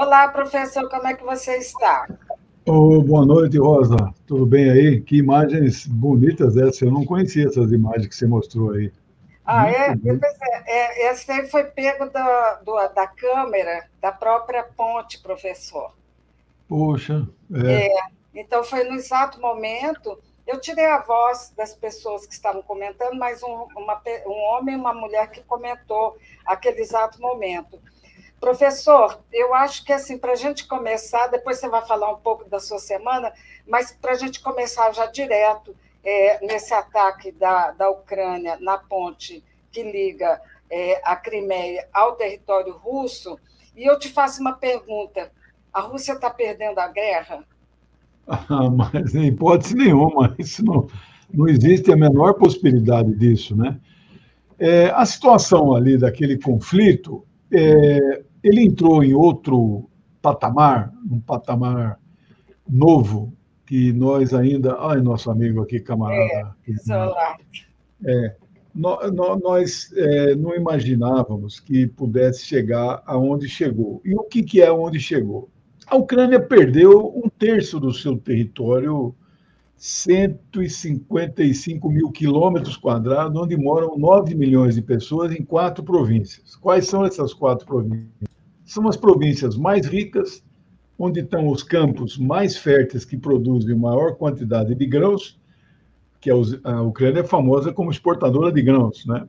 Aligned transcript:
Olá, 0.00 0.28
professor, 0.28 0.88
como 0.88 1.08
é 1.08 1.14
que 1.14 1.24
você 1.24 1.56
está? 1.56 2.06
Oh, 2.64 3.02
boa 3.02 3.26
noite, 3.26 3.58
Rosa. 3.58 3.96
Tudo 4.28 4.46
bem 4.46 4.70
aí? 4.70 5.00
Que 5.00 5.16
imagens 5.16 5.88
bonitas 5.88 6.56
essas. 6.56 6.82
Eu 6.82 6.92
não 6.92 7.04
conhecia 7.04 7.48
essas 7.48 7.72
imagens 7.72 8.06
que 8.06 8.14
você 8.14 8.24
mostrou 8.24 8.70
aí. 8.70 8.92
Ah, 9.44 9.68
é? 9.68 9.88
é, 9.88 11.08
é? 11.08 11.10
Esse 11.10 11.32
aí 11.32 11.48
foi 11.48 11.64
pego 11.64 12.08
da, 12.10 12.60
do, 12.64 12.74
da 12.94 13.08
câmera 13.08 13.88
da 14.00 14.12
própria 14.12 14.62
ponte, 14.62 15.20
professor. 15.20 15.92
Poxa. 16.68 17.28
É. 17.52 17.88
é. 17.88 18.00
Então, 18.32 18.62
foi 18.62 18.84
no 18.84 18.94
exato 18.94 19.40
momento. 19.40 20.16
Eu 20.46 20.60
tirei 20.60 20.86
a 20.86 21.00
voz 21.00 21.52
das 21.56 21.74
pessoas 21.74 22.24
que 22.24 22.34
estavam 22.34 22.62
comentando, 22.62 23.18
mas 23.18 23.42
um, 23.42 23.66
uma, 23.76 24.00
um 24.28 24.42
homem 24.52 24.76
e 24.76 24.78
uma 24.78 24.94
mulher 24.94 25.28
que 25.32 25.42
comentou 25.42 26.16
aquele 26.46 26.82
exato 26.82 27.20
momento. 27.20 27.80
Professor, 28.40 29.20
eu 29.32 29.52
acho 29.54 29.84
que 29.84 29.92
assim, 29.92 30.16
para 30.16 30.32
a 30.32 30.36
gente 30.36 30.66
começar, 30.66 31.26
depois 31.26 31.58
você 31.58 31.68
vai 31.68 31.84
falar 31.84 32.12
um 32.12 32.18
pouco 32.18 32.48
da 32.48 32.60
sua 32.60 32.78
semana, 32.78 33.32
mas 33.66 33.92
para 33.92 34.12
a 34.12 34.16
gente 34.16 34.40
começar 34.40 34.92
já 34.92 35.06
direto 35.06 35.74
é, 36.04 36.46
nesse 36.46 36.72
ataque 36.72 37.32
da, 37.32 37.72
da 37.72 37.90
Ucrânia 37.90 38.56
na 38.60 38.78
ponte 38.78 39.42
que 39.72 39.82
liga 39.82 40.40
é, 40.70 41.00
a 41.04 41.16
Crimeia 41.16 41.88
ao 41.92 42.14
território 42.14 42.74
russo, 42.74 43.38
e 43.76 43.84
eu 43.84 43.98
te 43.98 44.08
faço 44.08 44.40
uma 44.40 44.52
pergunta: 44.52 45.30
a 45.72 45.80
Rússia 45.80 46.12
está 46.12 46.30
perdendo 46.30 46.78
a 46.78 46.88
guerra? 46.88 47.44
Ah, 48.26 48.68
mas 48.70 49.14
em 49.14 49.26
hipótese 49.26 49.74
nenhuma, 49.74 50.34
isso 50.38 50.64
não, 50.64 50.86
não 51.32 51.48
existe 51.48 51.90
a 51.92 51.96
menor 51.96 52.34
possibilidade 52.34 53.14
disso, 53.14 53.56
né? 53.56 53.80
É, 54.58 54.90
a 54.90 55.06
situação 55.06 55.74
ali 55.74 55.96
daquele 55.96 56.36
conflito 56.36 57.24
é, 57.52 58.22
ele 58.48 58.62
entrou 58.62 59.04
em 59.04 59.14
outro 59.14 59.88
patamar, 60.22 60.92
um 61.10 61.20
patamar 61.20 61.98
novo, 62.68 63.32
que 63.66 63.92
nós 63.92 64.32
ainda. 64.32 64.76
Ai, 64.80 65.00
nosso 65.00 65.30
amigo 65.30 65.60
aqui, 65.60 65.78
camarada. 65.78 66.54
É, 68.04 68.26
é 68.26 68.36
nós, 68.74 69.12
nós 69.42 69.92
é, 69.96 70.34
não 70.34 70.54
imaginávamos 70.54 71.58
que 71.58 71.86
pudesse 71.86 72.44
chegar 72.44 73.02
aonde 73.04 73.48
chegou. 73.48 74.00
E 74.04 74.14
o 74.14 74.22
que, 74.22 74.42
que 74.42 74.62
é 74.62 74.70
onde 74.70 75.00
chegou? 75.00 75.48
A 75.86 75.96
Ucrânia 75.96 76.40
perdeu 76.40 77.12
um 77.14 77.28
terço 77.28 77.80
do 77.80 77.92
seu 77.92 78.16
território, 78.16 79.14
155 79.76 81.90
mil 81.90 82.10
quilômetros 82.10 82.76
quadrados, 82.76 83.40
onde 83.40 83.56
moram 83.56 83.98
9 83.98 84.34
milhões 84.34 84.76
de 84.76 84.82
pessoas 84.82 85.32
em 85.32 85.42
quatro 85.42 85.82
províncias. 85.82 86.54
Quais 86.56 86.86
são 86.86 87.04
essas 87.04 87.34
quatro 87.34 87.66
províncias? 87.66 88.27
São 88.68 88.86
as 88.86 88.98
províncias 88.98 89.56
mais 89.56 89.86
ricas, 89.86 90.44
onde 90.98 91.20
estão 91.20 91.48
os 91.48 91.62
campos 91.62 92.18
mais 92.18 92.54
férteis 92.58 93.02
que 93.02 93.16
produzem 93.16 93.74
maior 93.74 94.14
quantidade 94.16 94.74
de 94.74 94.86
grãos, 94.86 95.40
que 96.20 96.30
a 96.30 96.82
Ucrânia 96.82 97.20
é 97.20 97.24
famosa 97.24 97.72
como 97.72 97.90
exportadora 97.90 98.52
de 98.52 98.60
grãos, 98.60 99.06
né? 99.06 99.26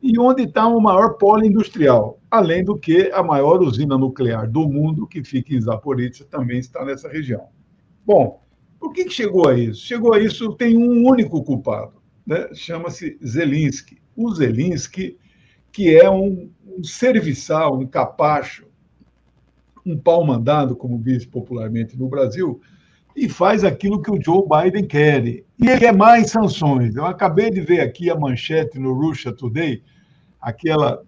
E 0.00 0.16
onde 0.20 0.44
está 0.44 0.68
o 0.68 0.80
maior 0.80 1.14
polo 1.14 1.44
industrial, 1.44 2.20
além 2.30 2.62
do 2.62 2.78
que 2.78 3.10
a 3.10 3.24
maior 3.24 3.60
usina 3.60 3.98
nuclear 3.98 4.48
do 4.48 4.68
mundo, 4.68 5.04
que 5.04 5.24
fica 5.24 5.52
em 5.52 5.60
Zaporizhia, 5.60 6.24
também 6.30 6.60
está 6.60 6.84
nessa 6.84 7.08
região. 7.08 7.48
Bom, 8.06 8.40
por 8.78 8.92
que, 8.92 9.06
que 9.06 9.12
chegou 9.12 9.48
a 9.48 9.58
isso? 9.58 9.84
Chegou 9.84 10.14
a 10.14 10.20
isso, 10.20 10.52
tem 10.52 10.76
um 10.76 11.04
único 11.04 11.42
culpado, 11.42 11.94
né? 12.24 12.50
chama-se 12.54 13.18
Zelensky. 13.26 13.98
O 14.14 14.32
Zelensky, 14.32 15.18
que 15.72 15.96
é 15.96 16.08
um, 16.08 16.48
um 16.64 16.84
serviçal, 16.84 17.76
um 17.76 17.86
capacho, 17.86 18.65
um 19.86 19.96
pau 19.96 20.24
mandado, 20.26 20.74
como 20.74 20.98
diz 20.98 21.24
popularmente 21.24 21.96
no 21.96 22.08
Brasil, 22.08 22.60
e 23.14 23.28
faz 23.28 23.64
aquilo 23.64 24.02
que 24.02 24.10
o 24.10 24.20
Joe 24.20 24.42
Biden 24.46 24.84
quer. 24.84 25.24
E 25.24 25.44
ele 25.60 25.78
quer 25.78 25.94
mais 25.94 26.30
sanções. 26.30 26.96
Eu 26.96 27.06
acabei 27.06 27.50
de 27.50 27.60
ver 27.60 27.80
aqui 27.80 28.10
a 28.10 28.18
manchete 28.18 28.78
no 28.78 28.92
Russia 28.92 29.32
Today, 29.32 29.82
aquela 30.40 31.02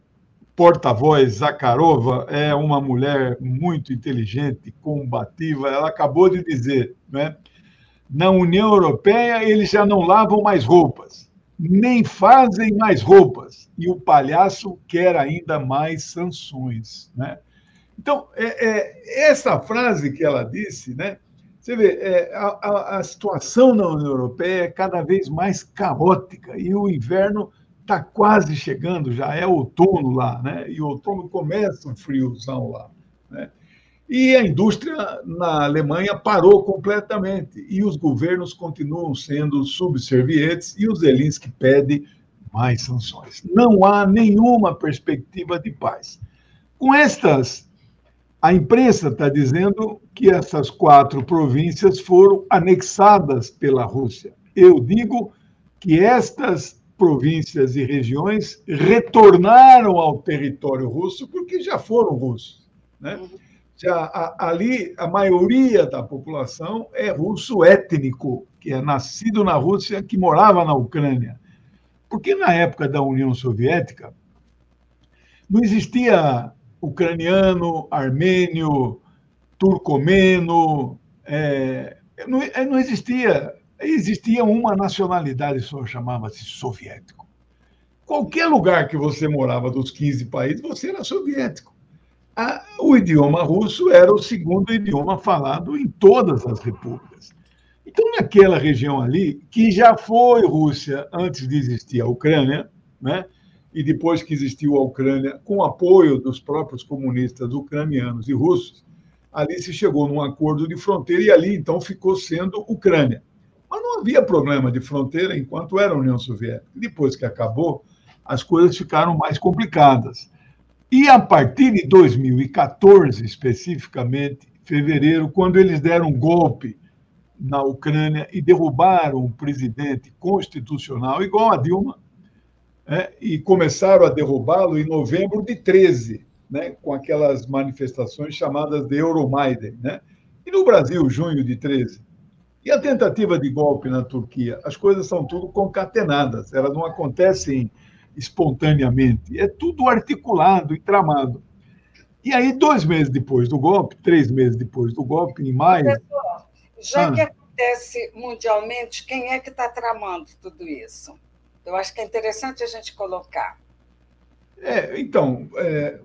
porta-voz 0.57 1.35
Zakharova 1.35 2.27
é 2.29 2.55
uma 2.55 2.81
mulher 2.81 3.37
muito 3.41 3.93
inteligente, 3.93 4.75
combativa. 4.81 5.69
Ela 5.69 5.89
acabou 5.89 6.29
de 6.29 6.43
dizer, 6.43 6.97
né? 7.09 7.37
Na 8.11 8.31
União 8.31 8.73
Europeia 8.73 9.45
eles 9.45 9.71
já 9.71 9.85
não 9.85 10.01
lavam 10.01 10.41
mais 10.41 10.65
roupas, 10.65 11.31
nem 11.59 12.03
fazem 12.03 12.73
mais 12.75 13.03
roupas, 13.03 13.71
e 13.77 13.89
o 13.89 14.01
palhaço 14.01 14.79
quer 14.89 15.15
ainda 15.15 15.61
mais 15.61 16.05
sanções, 16.05 17.13
né? 17.15 17.39
Então, 17.99 18.29
é, 18.37 18.67
é, 18.67 19.29
essa 19.29 19.59
frase 19.61 20.13
que 20.13 20.25
ela 20.25 20.45
disse, 20.45 20.95
né? 20.95 21.19
Você 21.61 21.77
vê, 21.77 21.99
é, 22.01 22.35
a, 22.35 22.99
a, 22.99 23.03
situação 23.03 23.75
na 23.75 23.87
União 23.89 24.07
Europeia 24.07 24.65
é 24.65 24.71
cada 24.71 25.03
vez 25.03 25.29
mais 25.29 25.63
caótica 25.63 26.57
e 26.57 26.75
o 26.75 26.89
inverno 26.89 27.51
está 27.81 28.01
quase 28.03 28.55
chegando, 28.55 29.13
já 29.13 29.35
é 29.35 29.47
outono 29.47 30.13
lá, 30.13 30.41
né? 30.43 30.71
E 30.71 30.81
outono 30.81 31.29
começa 31.29 31.89
um 31.89 31.97
friozão 31.97 32.71
lá, 32.71 32.91
né? 33.31 33.51
E 34.09 34.35
a 34.35 34.47
indústria 34.47 34.97
na 35.27 35.65
Alemanha 35.65 36.17
parou 36.17 36.65
completamente 36.65 37.67
e 37.69 37.85
os 37.85 37.97
governos 37.97 38.55
continuam 38.55 39.15
sendo 39.15 39.65
subservientes 39.65 40.75
e 40.79 40.89
o 40.89 40.95
Zelensky 40.95 41.51
pede 41.51 42.05
mais 42.51 42.83
sanções. 42.83 43.43
Não 43.45 43.85
há 43.85 44.07
nenhuma 44.07 44.75
perspectiva 44.75 45.59
de 45.59 45.71
paz. 45.71 46.19
Com 46.79 46.95
estas 46.95 47.68
a 48.41 48.53
imprensa 48.53 49.09
está 49.09 49.29
dizendo 49.29 50.01
que 50.15 50.31
essas 50.31 50.71
quatro 50.71 51.25
províncias 51.25 51.99
foram 51.99 52.45
anexadas 52.49 53.51
pela 53.51 53.85
Rússia. 53.85 54.33
Eu 54.55 54.79
digo 54.79 55.33
que 55.81 55.99
estas 55.99 56.81
províncias 56.97 57.77
e 57.77 57.85
regiões 57.85 58.63
retornaram 58.67 59.99
ao 59.99 60.19
território 60.19 60.89
russo 60.89 61.29
porque 61.29 61.61
já 61.61 61.79
foram 61.79 62.15
russos. 62.15 62.69
Né? 63.01 63.21
Já, 63.77 63.95
a, 63.95 64.49
ali, 64.49 64.95
a 64.97 65.07
maioria 65.07 65.87
da 65.87 66.03
população 66.03 66.89
é 66.93 67.11
russo 67.11 67.65
étnico, 67.65 68.47
que 68.61 68.73
é 68.73 68.83
nascido 68.83 69.45
na 69.45 69.55
Rússia, 69.55 70.03
que 70.03 70.19
morava 70.19 70.65
na 70.65 70.75
Ucrânia. 70.75 71.39
Porque 72.09 72.35
na 72.35 72.53
época 72.53 72.89
da 72.89 73.01
União 73.01 73.33
Soviética, 73.33 74.13
não 75.49 75.63
existia 75.63 76.53
ucraniano, 76.81 77.87
armênio, 77.91 79.01
turcomeno. 79.59 80.99
É, 81.25 81.97
não, 82.27 82.43
é, 82.43 82.65
não 82.65 82.79
existia. 82.79 83.55
Existia 83.81 84.43
uma 84.43 84.75
nacionalidade 84.75 85.61
só, 85.61 85.87
chamava-se 85.87 86.45
soviético. 86.45 87.29
Qualquer 88.05 88.47
lugar 88.47 88.89
que 88.89 88.97
você 88.97 89.29
morava 89.29 89.71
dos 89.71 89.91
15 89.91 90.25
países, 90.27 90.61
você 90.61 90.89
era 90.89 91.05
soviético. 91.05 91.77
A, 92.35 92.65
o 92.81 92.97
idioma 92.97 93.43
russo 93.43 93.91
era 93.91 94.13
o 94.13 94.19
segundo 94.19 94.73
idioma 94.73 95.19
falado 95.19 95.77
em 95.77 95.87
todas 95.87 96.47
as 96.47 96.61
repúblicas. 96.61 97.35
Então, 97.85 98.13
naquela 98.13 98.59
região 98.59 99.01
ali, 99.01 99.41
que 99.51 99.71
já 99.71 99.97
foi 99.97 100.47
Rússia 100.47 101.09
antes 101.13 101.49
de 101.49 101.57
existir 101.57 102.01
a 102.01 102.07
Ucrânia, 102.07 102.71
né? 103.01 103.25
E 103.73 103.83
depois 103.83 104.23
que 104.23 104.33
existiu 104.33 104.77
a 104.77 104.83
Ucrânia, 104.83 105.39
com 105.45 105.63
apoio 105.63 106.19
dos 106.19 106.41
próprios 106.41 106.83
comunistas 106.83 107.53
ucranianos 107.53 108.29
e 108.29 108.33
russos, 108.33 108.85
ali 109.33 109.61
se 109.61 109.73
chegou 109.73 110.09
num 110.09 110.21
acordo 110.21 110.67
de 110.67 110.77
fronteira 110.77 111.23
e 111.23 111.31
ali 111.31 111.55
então 111.55 111.81
ficou 111.81 112.17
sendo 112.17 112.65
Ucrânia. 112.69 113.23
Mas 113.71 113.83
não 113.83 114.01
havia 114.01 114.23
problema 114.23 114.73
de 114.73 114.81
fronteira 114.81 115.37
enquanto 115.37 115.79
era 115.79 115.93
a 115.93 115.99
União 115.99 116.19
Soviética. 116.19 116.71
Depois 116.75 117.15
que 117.15 117.27
acabou, 117.27 117.85
as 118.25 118.43
coisas 118.43 118.77
ficaram 118.77 119.17
mais 119.17 119.39
complicadas. 119.39 120.31
E 120.91 121.07
a 121.07 121.21
partir 121.21 121.73
de 121.73 121.87
2014, 121.87 123.23
especificamente, 123.23 124.49
fevereiro, 124.65 125.29
quando 125.29 125.59
eles 125.59 125.81
deram 125.81 126.09
um 126.09 126.19
golpe 126.19 126.79
na 127.39 127.63
Ucrânia 127.63 128.27
e 128.33 128.41
derrubaram 128.41 129.25
um 129.25 129.31
presidente 129.31 130.13
constitucional 130.19 131.23
igual 131.23 131.53
a 131.53 131.57
Dilma, 131.59 131.99
né, 132.89 133.11
e 133.21 133.39
começaram 133.39 134.07
a 134.07 134.09
derrubá-lo 134.09 134.79
em 134.79 134.87
novembro 134.87 135.43
de 135.43 135.55
13, 135.55 136.27
né, 136.51 136.71
com 136.71 136.95
aquelas 136.95 137.47
manifestações 137.47 138.35
chamadas 138.35 138.87
de 138.87 138.97
Euromaidan. 138.97 139.75
Né? 139.83 140.01
E 140.47 140.51
no 140.51 140.65
Brasil, 140.65 141.09
junho 141.11 141.45
de 141.45 141.55
13. 141.57 142.01
E 142.65 142.71
a 142.71 142.81
tentativa 142.81 143.39
de 143.39 143.51
golpe 143.51 143.91
na 143.91 144.03
Turquia? 144.03 144.59
As 144.65 144.77
coisas 144.77 145.07
são 145.07 145.25
tudo 145.27 145.49
concatenadas, 145.49 146.53
elas 146.55 146.73
não 146.73 146.87
acontecem 146.87 147.71
espontaneamente, 148.17 149.39
é 149.39 149.47
tudo 149.47 149.89
articulado 149.89 150.75
e 150.75 150.81
tramado. 150.81 151.43
E 152.25 152.33
aí, 152.33 152.53
dois 152.53 152.85
meses 152.85 153.11
depois 153.11 153.49
do 153.49 153.59
golpe, 153.59 153.97
três 153.97 154.31
meses 154.31 154.57
depois 154.57 154.93
do 154.93 155.05
golpe, 155.05 155.43
em 155.43 155.53
maio. 155.53 155.85
Professor, 155.85 156.49
já 156.81 157.09
ah, 157.09 157.13
que 157.13 157.21
acontece 157.21 158.13
mundialmente, 158.15 159.07
quem 159.07 159.33
é 159.33 159.39
que 159.39 159.51
está 159.51 159.69
tramando 159.69 160.27
tudo 160.41 160.67
isso? 160.67 161.15
Eu 161.69 161.77
acho 161.77 161.95
que 161.95 162.01
é 162.01 162.05
interessante 162.05 162.65
a 162.65 162.67
gente 162.67 162.95
colocar. 162.95 163.59
É, 164.63 164.99
então, 164.99 165.51
é, 165.59 166.01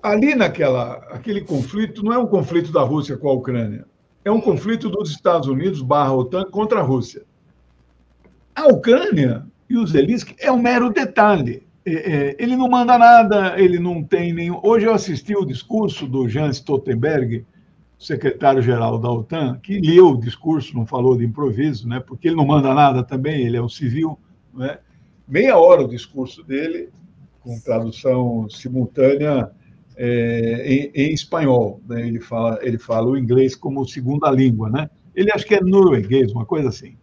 ali 0.00 0.36
naquela 0.36 0.94
aquele 1.10 1.40
conflito 1.40 2.04
não 2.04 2.12
é 2.12 2.18
um 2.18 2.26
conflito 2.26 2.70
da 2.70 2.82
Rússia 2.82 3.16
com 3.16 3.28
a 3.28 3.32
Ucrânia, 3.32 3.84
é 4.24 4.30
um 4.30 4.40
conflito 4.40 4.88
dos 4.88 5.10
Estados 5.10 5.48
Unidos 5.48 5.82
barra 5.82 6.14
OTAN 6.14 6.44
contra 6.44 6.78
a 6.78 6.82
Rússia. 6.84 7.24
A 8.54 8.68
Ucrânia 8.68 9.44
e 9.68 9.76
o 9.76 9.84
Zelensky 9.84 10.36
é 10.38 10.52
um 10.52 10.62
mero 10.62 10.88
detalhe. 10.88 11.66
É, 11.84 11.92
é, 11.92 12.36
ele 12.38 12.54
não 12.54 12.68
manda 12.68 12.96
nada, 12.96 13.60
ele 13.60 13.80
não 13.80 14.04
tem 14.04 14.32
nenhum. 14.32 14.60
Hoje 14.62 14.86
eu 14.86 14.94
assisti 14.94 15.34
o 15.34 15.44
discurso 15.44 16.06
do 16.06 16.28
Jens 16.28 16.58
Stoltenberg, 16.58 17.44
secretário-geral 17.98 19.00
da 19.00 19.10
OTAN, 19.10 19.58
que 19.60 19.80
leu 19.80 20.10
o 20.10 20.20
discurso, 20.20 20.76
não 20.76 20.86
falou 20.86 21.16
de 21.16 21.24
improviso, 21.24 21.88
né? 21.88 21.98
porque 21.98 22.28
ele 22.28 22.36
não 22.36 22.46
manda 22.46 22.72
nada 22.72 23.02
também, 23.02 23.44
ele 23.44 23.56
é 23.56 23.62
um 23.62 23.68
civil. 23.68 24.16
Né? 24.54 24.78
Meia 25.26 25.56
hora 25.56 25.82
o 25.82 25.88
discurso 25.88 26.42
dele, 26.42 26.90
com 27.40 27.58
tradução 27.60 28.48
simultânea 28.48 29.50
é, 29.96 30.64
em, 30.66 30.90
em, 30.94 31.12
espanhol. 31.12 31.80
Né? 31.88 32.06
Ele, 32.06 32.20
fala, 32.20 32.58
ele 32.62 32.78
fala 32.78 33.08
o 33.08 33.16
inglês 33.16 33.54
como 33.54 33.86
segunda 33.86 34.30
língua. 34.30 34.70
Né? 34.70 34.90
Ele 35.14 35.30
acho 35.32 35.46
que 35.46 35.54
é 35.54 35.60
norueguês, 35.60 36.32
uma 36.32 36.46
coisa 36.46 36.68
assim. 36.68 36.96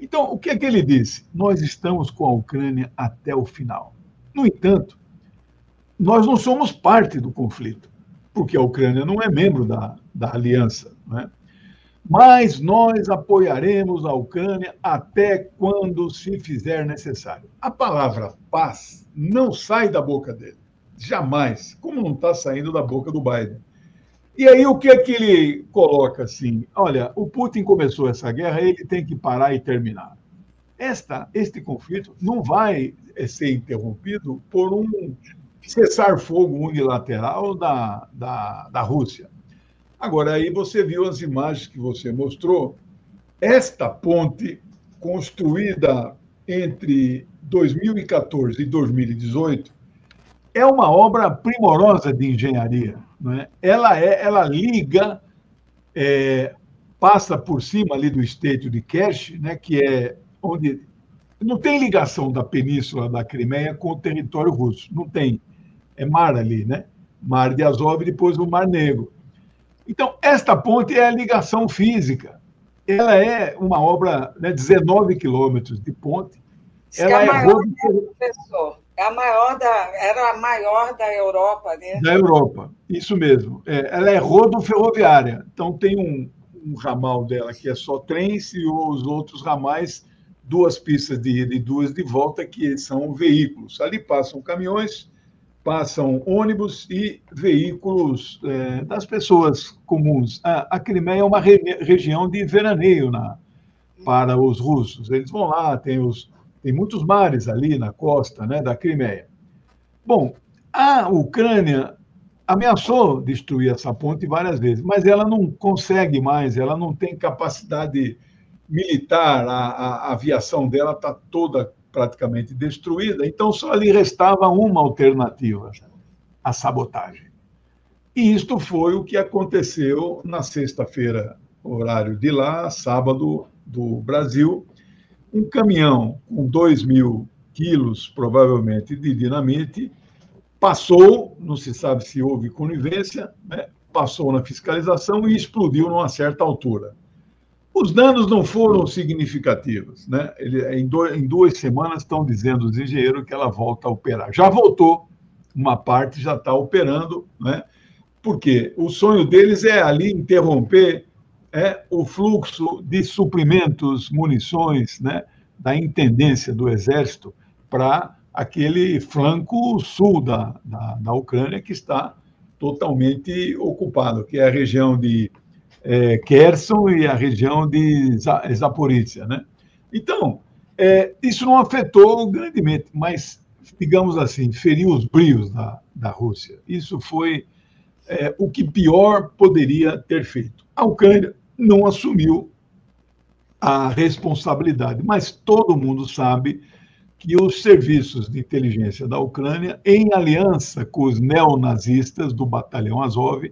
Então, 0.00 0.32
o 0.32 0.38
que 0.38 0.50
é 0.50 0.56
que 0.56 0.64
ele 0.64 0.82
disse? 0.82 1.24
Nós 1.34 1.60
estamos 1.60 2.10
com 2.10 2.26
a 2.26 2.32
Ucrânia 2.32 2.92
até 2.96 3.34
o 3.34 3.44
final. 3.44 3.94
No 4.32 4.46
entanto, 4.46 4.98
nós 5.98 6.24
não 6.24 6.36
somos 6.36 6.70
parte 6.70 7.18
do 7.18 7.32
conflito, 7.32 7.90
porque 8.32 8.56
a 8.56 8.60
Ucrânia 8.60 9.04
não 9.04 9.20
é 9.20 9.28
membro 9.28 9.64
da, 9.64 9.96
da 10.14 10.32
aliança. 10.32 10.96
Né? 11.06 11.28
Mas 12.08 12.58
nós 12.58 13.08
apoiaremos 13.10 14.06
a 14.06 14.12
Ucrânia 14.14 14.74
até 14.82 15.38
quando 15.38 16.08
se 16.08 16.40
fizer 16.40 16.86
necessário. 16.86 17.50
A 17.60 17.70
palavra 17.70 18.32
paz 18.50 19.06
não 19.14 19.52
sai 19.52 19.90
da 19.90 20.00
boca 20.00 20.32
dele. 20.32 20.56
Jamais. 20.96 21.74
Como 21.74 22.02
não 22.02 22.14
está 22.14 22.32
saindo 22.32 22.72
da 22.72 22.82
boca 22.82 23.12
do 23.12 23.20
Biden. 23.20 23.60
E 24.38 24.48
aí 24.48 24.64
o 24.64 24.78
que 24.78 24.88
é 24.88 24.96
que 24.96 25.12
ele 25.12 25.64
coloca 25.70 26.22
assim? 26.22 26.64
Olha, 26.74 27.12
o 27.14 27.26
Putin 27.26 27.62
começou 27.62 28.08
essa 28.08 28.30
guerra, 28.32 28.60
ele 28.60 28.84
tem 28.84 29.04
que 29.04 29.16
parar 29.16 29.52
e 29.52 29.60
terminar. 29.60 30.16
Esta, 30.78 31.28
este 31.34 31.60
conflito 31.60 32.14
não 32.22 32.42
vai 32.42 32.94
eh, 33.16 33.26
ser 33.26 33.52
interrompido 33.52 34.40
por 34.48 34.72
um 34.72 35.14
cessar-fogo 35.60 36.68
unilateral 36.68 37.54
da, 37.54 38.08
da, 38.12 38.68
da 38.70 38.80
Rússia. 38.80 39.28
Agora, 39.98 40.34
aí 40.34 40.50
você 40.50 40.84
viu 40.84 41.08
as 41.08 41.20
imagens 41.20 41.66
que 41.66 41.78
você 41.78 42.12
mostrou. 42.12 42.76
Esta 43.40 43.88
ponte, 43.88 44.60
construída 45.00 46.16
entre 46.46 47.26
2014 47.42 48.62
e 48.62 48.64
2018, 48.64 49.72
é 50.54 50.64
uma 50.64 50.90
obra 50.90 51.30
primorosa 51.30 52.12
de 52.12 52.28
engenharia. 52.28 52.96
Né? 53.20 53.48
Ela, 53.60 53.98
é, 53.98 54.22
ela 54.22 54.44
liga, 54.44 55.20
é, 55.94 56.54
passa 56.98 57.36
por 57.36 57.62
cima 57.62 57.94
ali 57.94 58.10
do 58.10 58.20
estreito 58.20 58.70
de 58.70 58.80
Kerch, 58.80 59.38
né, 59.38 59.56
que 59.56 59.82
é 59.82 60.16
onde 60.42 60.80
não 61.40 61.58
tem 61.58 61.78
ligação 61.78 62.32
da 62.32 62.42
península 62.42 63.08
da 63.08 63.24
Crimeia 63.24 63.74
com 63.74 63.90
o 63.90 63.98
território 63.98 64.52
russo. 64.52 64.88
Não 64.92 65.08
tem. 65.08 65.40
É 65.96 66.04
mar 66.04 66.36
ali, 66.36 66.64
né? 66.64 66.84
Mar 67.22 67.54
de 67.54 67.62
Azov 67.62 68.02
e 68.02 68.06
depois 68.06 68.36
o 68.38 68.46
Mar 68.46 68.66
Negro. 68.66 69.12
Então, 69.88 70.16
esta 70.20 70.54
ponte 70.54 70.94
é 70.94 71.06
a 71.06 71.10
ligação 71.10 71.66
física. 71.66 72.38
Ela 72.86 73.16
é 73.16 73.56
uma 73.58 73.80
obra, 73.80 74.34
né, 74.38 74.52
19 74.52 75.16
quilômetros 75.16 75.80
de 75.80 75.92
ponte. 75.92 76.40
Ela 76.96 77.22
é, 77.22 77.24
é 77.24 77.26
maior, 77.26 77.62
professor? 77.80 78.80
É 78.96 79.04
a 79.04 79.10
maior 79.12 79.58
da, 79.58 79.90
era 79.94 80.32
a 80.32 80.36
maior 80.38 80.96
da 80.96 81.14
Europa, 81.14 81.76
né? 81.76 82.00
Da 82.02 82.14
Europa, 82.14 82.70
isso 82.88 83.16
mesmo. 83.16 83.62
É, 83.64 83.94
ela 83.94 84.10
é 84.10 84.18
rodoferroviária, 84.18 85.46
então 85.52 85.72
tem 85.72 85.96
um, 85.96 86.28
um, 86.66 86.74
ramal 86.74 87.24
dela 87.24 87.54
que 87.54 87.70
é 87.70 87.74
só 87.76 88.00
trens 88.00 88.52
e 88.54 88.66
os 88.66 89.06
outros 89.06 89.40
ramais, 89.42 90.04
duas 90.42 90.78
pistas 90.78 91.20
de 91.20 91.42
ida 91.42 91.54
e 91.54 91.60
duas 91.60 91.92
de 91.92 92.02
volta, 92.02 92.44
que 92.44 92.76
são 92.76 93.14
veículos. 93.14 93.80
Ali 93.80 94.00
passam 94.00 94.42
caminhões, 94.42 95.08
passam 95.68 96.22
ônibus 96.24 96.88
e 96.88 97.20
veículos 97.30 98.40
é, 98.42 98.82
das 98.86 99.04
pessoas 99.04 99.78
comuns. 99.84 100.40
A, 100.42 100.76
a 100.76 100.80
Crimeia 100.80 101.20
é 101.20 101.22
uma 101.22 101.38
re, 101.38 101.60
região 101.82 102.26
de 102.26 102.42
veraneio 102.46 103.10
na, 103.10 103.36
para 104.02 104.40
os 104.40 104.58
russos. 104.58 105.10
Eles 105.10 105.30
vão 105.30 105.48
lá, 105.48 105.76
tem 105.76 105.98
os 105.98 106.30
tem 106.62 106.72
muitos 106.72 107.04
mares 107.04 107.48
ali 107.48 107.78
na 107.78 107.92
costa 107.92 108.46
né, 108.46 108.62
da 108.62 108.74
Crimeia. 108.74 109.28
Bom, 110.06 110.32
a 110.72 111.06
Ucrânia 111.10 111.94
ameaçou 112.46 113.20
destruir 113.20 113.70
essa 113.70 113.92
ponte 113.92 114.26
várias 114.26 114.58
vezes, 114.58 114.82
mas 114.82 115.04
ela 115.04 115.28
não 115.28 115.50
consegue 115.50 116.18
mais, 116.18 116.56
ela 116.56 116.78
não 116.78 116.96
tem 116.96 117.14
capacidade 117.14 118.16
militar, 118.66 119.46
a, 119.46 119.52
a, 119.52 119.94
a 119.96 120.12
aviação 120.12 120.66
dela 120.66 120.92
está 120.92 121.12
toda 121.30 121.74
praticamente 121.90 122.54
destruída, 122.54 123.26
então 123.26 123.52
só 123.52 123.74
lhe 123.74 123.90
restava 123.90 124.48
uma 124.48 124.80
alternativa: 124.80 125.70
a 126.42 126.52
sabotagem. 126.52 127.28
E 128.14 128.32
isto 128.32 128.58
foi 128.58 128.94
o 128.94 129.04
que 129.04 129.16
aconteceu 129.16 130.20
na 130.24 130.42
sexta-feira, 130.42 131.36
horário 131.62 132.16
de 132.16 132.30
lá, 132.30 132.68
sábado 132.70 133.46
do 133.64 134.00
Brasil, 134.00 134.66
um 135.32 135.48
caminhão 135.48 136.20
com 136.26 136.46
2 136.46 136.84
mil 136.84 137.28
quilos, 137.52 138.08
provavelmente, 138.08 138.96
de 138.96 139.14
dinamite, 139.14 139.92
passou, 140.58 141.36
não 141.38 141.56
se 141.56 141.74
sabe 141.74 142.04
se 142.04 142.22
houve 142.22 142.50
conivência, 142.50 143.32
né? 143.44 143.66
passou 143.92 144.32
na 144.32 144.44
fiscalização 144.44 145.28
e 145.28 145.36
explodiu 145.36 145.88
numa 145.88 146.08
certa 146.08 146.44
altura. 146.44 146.96
Os 147.80 147.92
danos 147.92 148.28
não 148.28 148.44
foram 148.44 148.86
significativos. 148.86 150.08
Né? 150.08 150.32
Ele, 150.38 150.80
em, 150.80 150.86
dois, 150.86 151.16
em 151.16 151.26
duas 151.26 151.58
semanas 151.58 152.02
estão 152.02 152.24
dizendo 152.24 152.66
os 152.66 152.78
engenheiros 152.78 153.24
que 153.24 153.32
ela 153.32 153.48
volta 153.48 153.88
a 153.88 153.90
operar. 153.90 154.30
Já 154.32 154.48
voltou, 154.48 155.08
uma 155.54 155.76
parte 155.76 156.20
já 156.20 156.34
está 156.34 156.52
operando, 156.52 157.26
né? 157.40 157.62
porque 158.22 158.74
o 158.76 158.88
sonho 158.88 159.24
deles 159.24 159.64
é 159.64 159.80
ali 159.80 160.10
interromper 160.12 161.08
é 161.52 161.84
o 161.90 162.04
fluxo 162.04 162.82
de 162.84 163.02
suprimentos, 163.02 164.10
munições, 164.10 165.00
né, 165.00 165.24
da 165.58 165.74
intendência 165.74 166.54
do 166.54 166.68
Exército 166.68 167.34
para 167.70 168.16
aquele 168.32 169.00
flanco 169.00 169.80
sul 169.80 170.20
da, 170.20 170.60
da, 170.64 170.94
da, 171.00 171.12
Ucrânia 171.12 171.60
que 171.60 171.72
está 171.72 172.14
totalmente 172.58 173.56
ocupado, 173.56 174.24
que 174.24 174.38
é 174.38 174.46
a 174.46 174.50
região 174.50 174.96
de 174.98 175.30
é, 175.88 176.18
Kherson 176.18 176.90
e 176.90 177.06
a 177.06 177.14
região 177.14 177.66
de 177.66 178.18
Zaporizhia. 178.18 179.26
Né? 179.26 179.42
Então, 179.90 180.40
é, 180.76 181.14
isso 181.22 181.46
não 181.46 181.56
afetou 181.56 182.30
grandemente, 182.30 182.84
mas, 182.92 183.42
digamos 183.80 184.18
assim, 184.18 184.52
feriu 184.52 184.90
os 184.90 185.06
brios 185.06 185.50
da, 185.50 185.80
da 185.96 186.10
Rússia. 186.10 186.58
Isso 186.68 187.00
foi 187.00 187.46
é, 188.06 188.34
o 188.38 188.50
que 188.50 188.70
pior 188.70 189.30
poderia 189.30 189.96
ter 189.96 190.26
feito. 190.26 190.66
A 190.76 190.84
Ucrânia 190.84 191.34
não 191.56 191.86
assumiu 191.86 192.52
a 193.58 193.88
responsabilidade, 193.88 195.02
mas 195.02 195.32
todo 195.32 195.74
mundo 195.74 196.06
sabe 196.06 196.60
que 197.18 197.34
os 197.34 197.62
serviços 197.62 198.28
de 198.28 198.40
inteligência 198.40 199.08
da 199.08 199.18
Ucrânia, 199.18 199.80
em 199.86 200.12
aliança 200.12 200.84
com 200.84 201.04
os 201.04 201.18
neonazistas 201.18 202.34
do 202.34 202.44
Batalhão 202.44 203.02
Azov, 203.02 203.50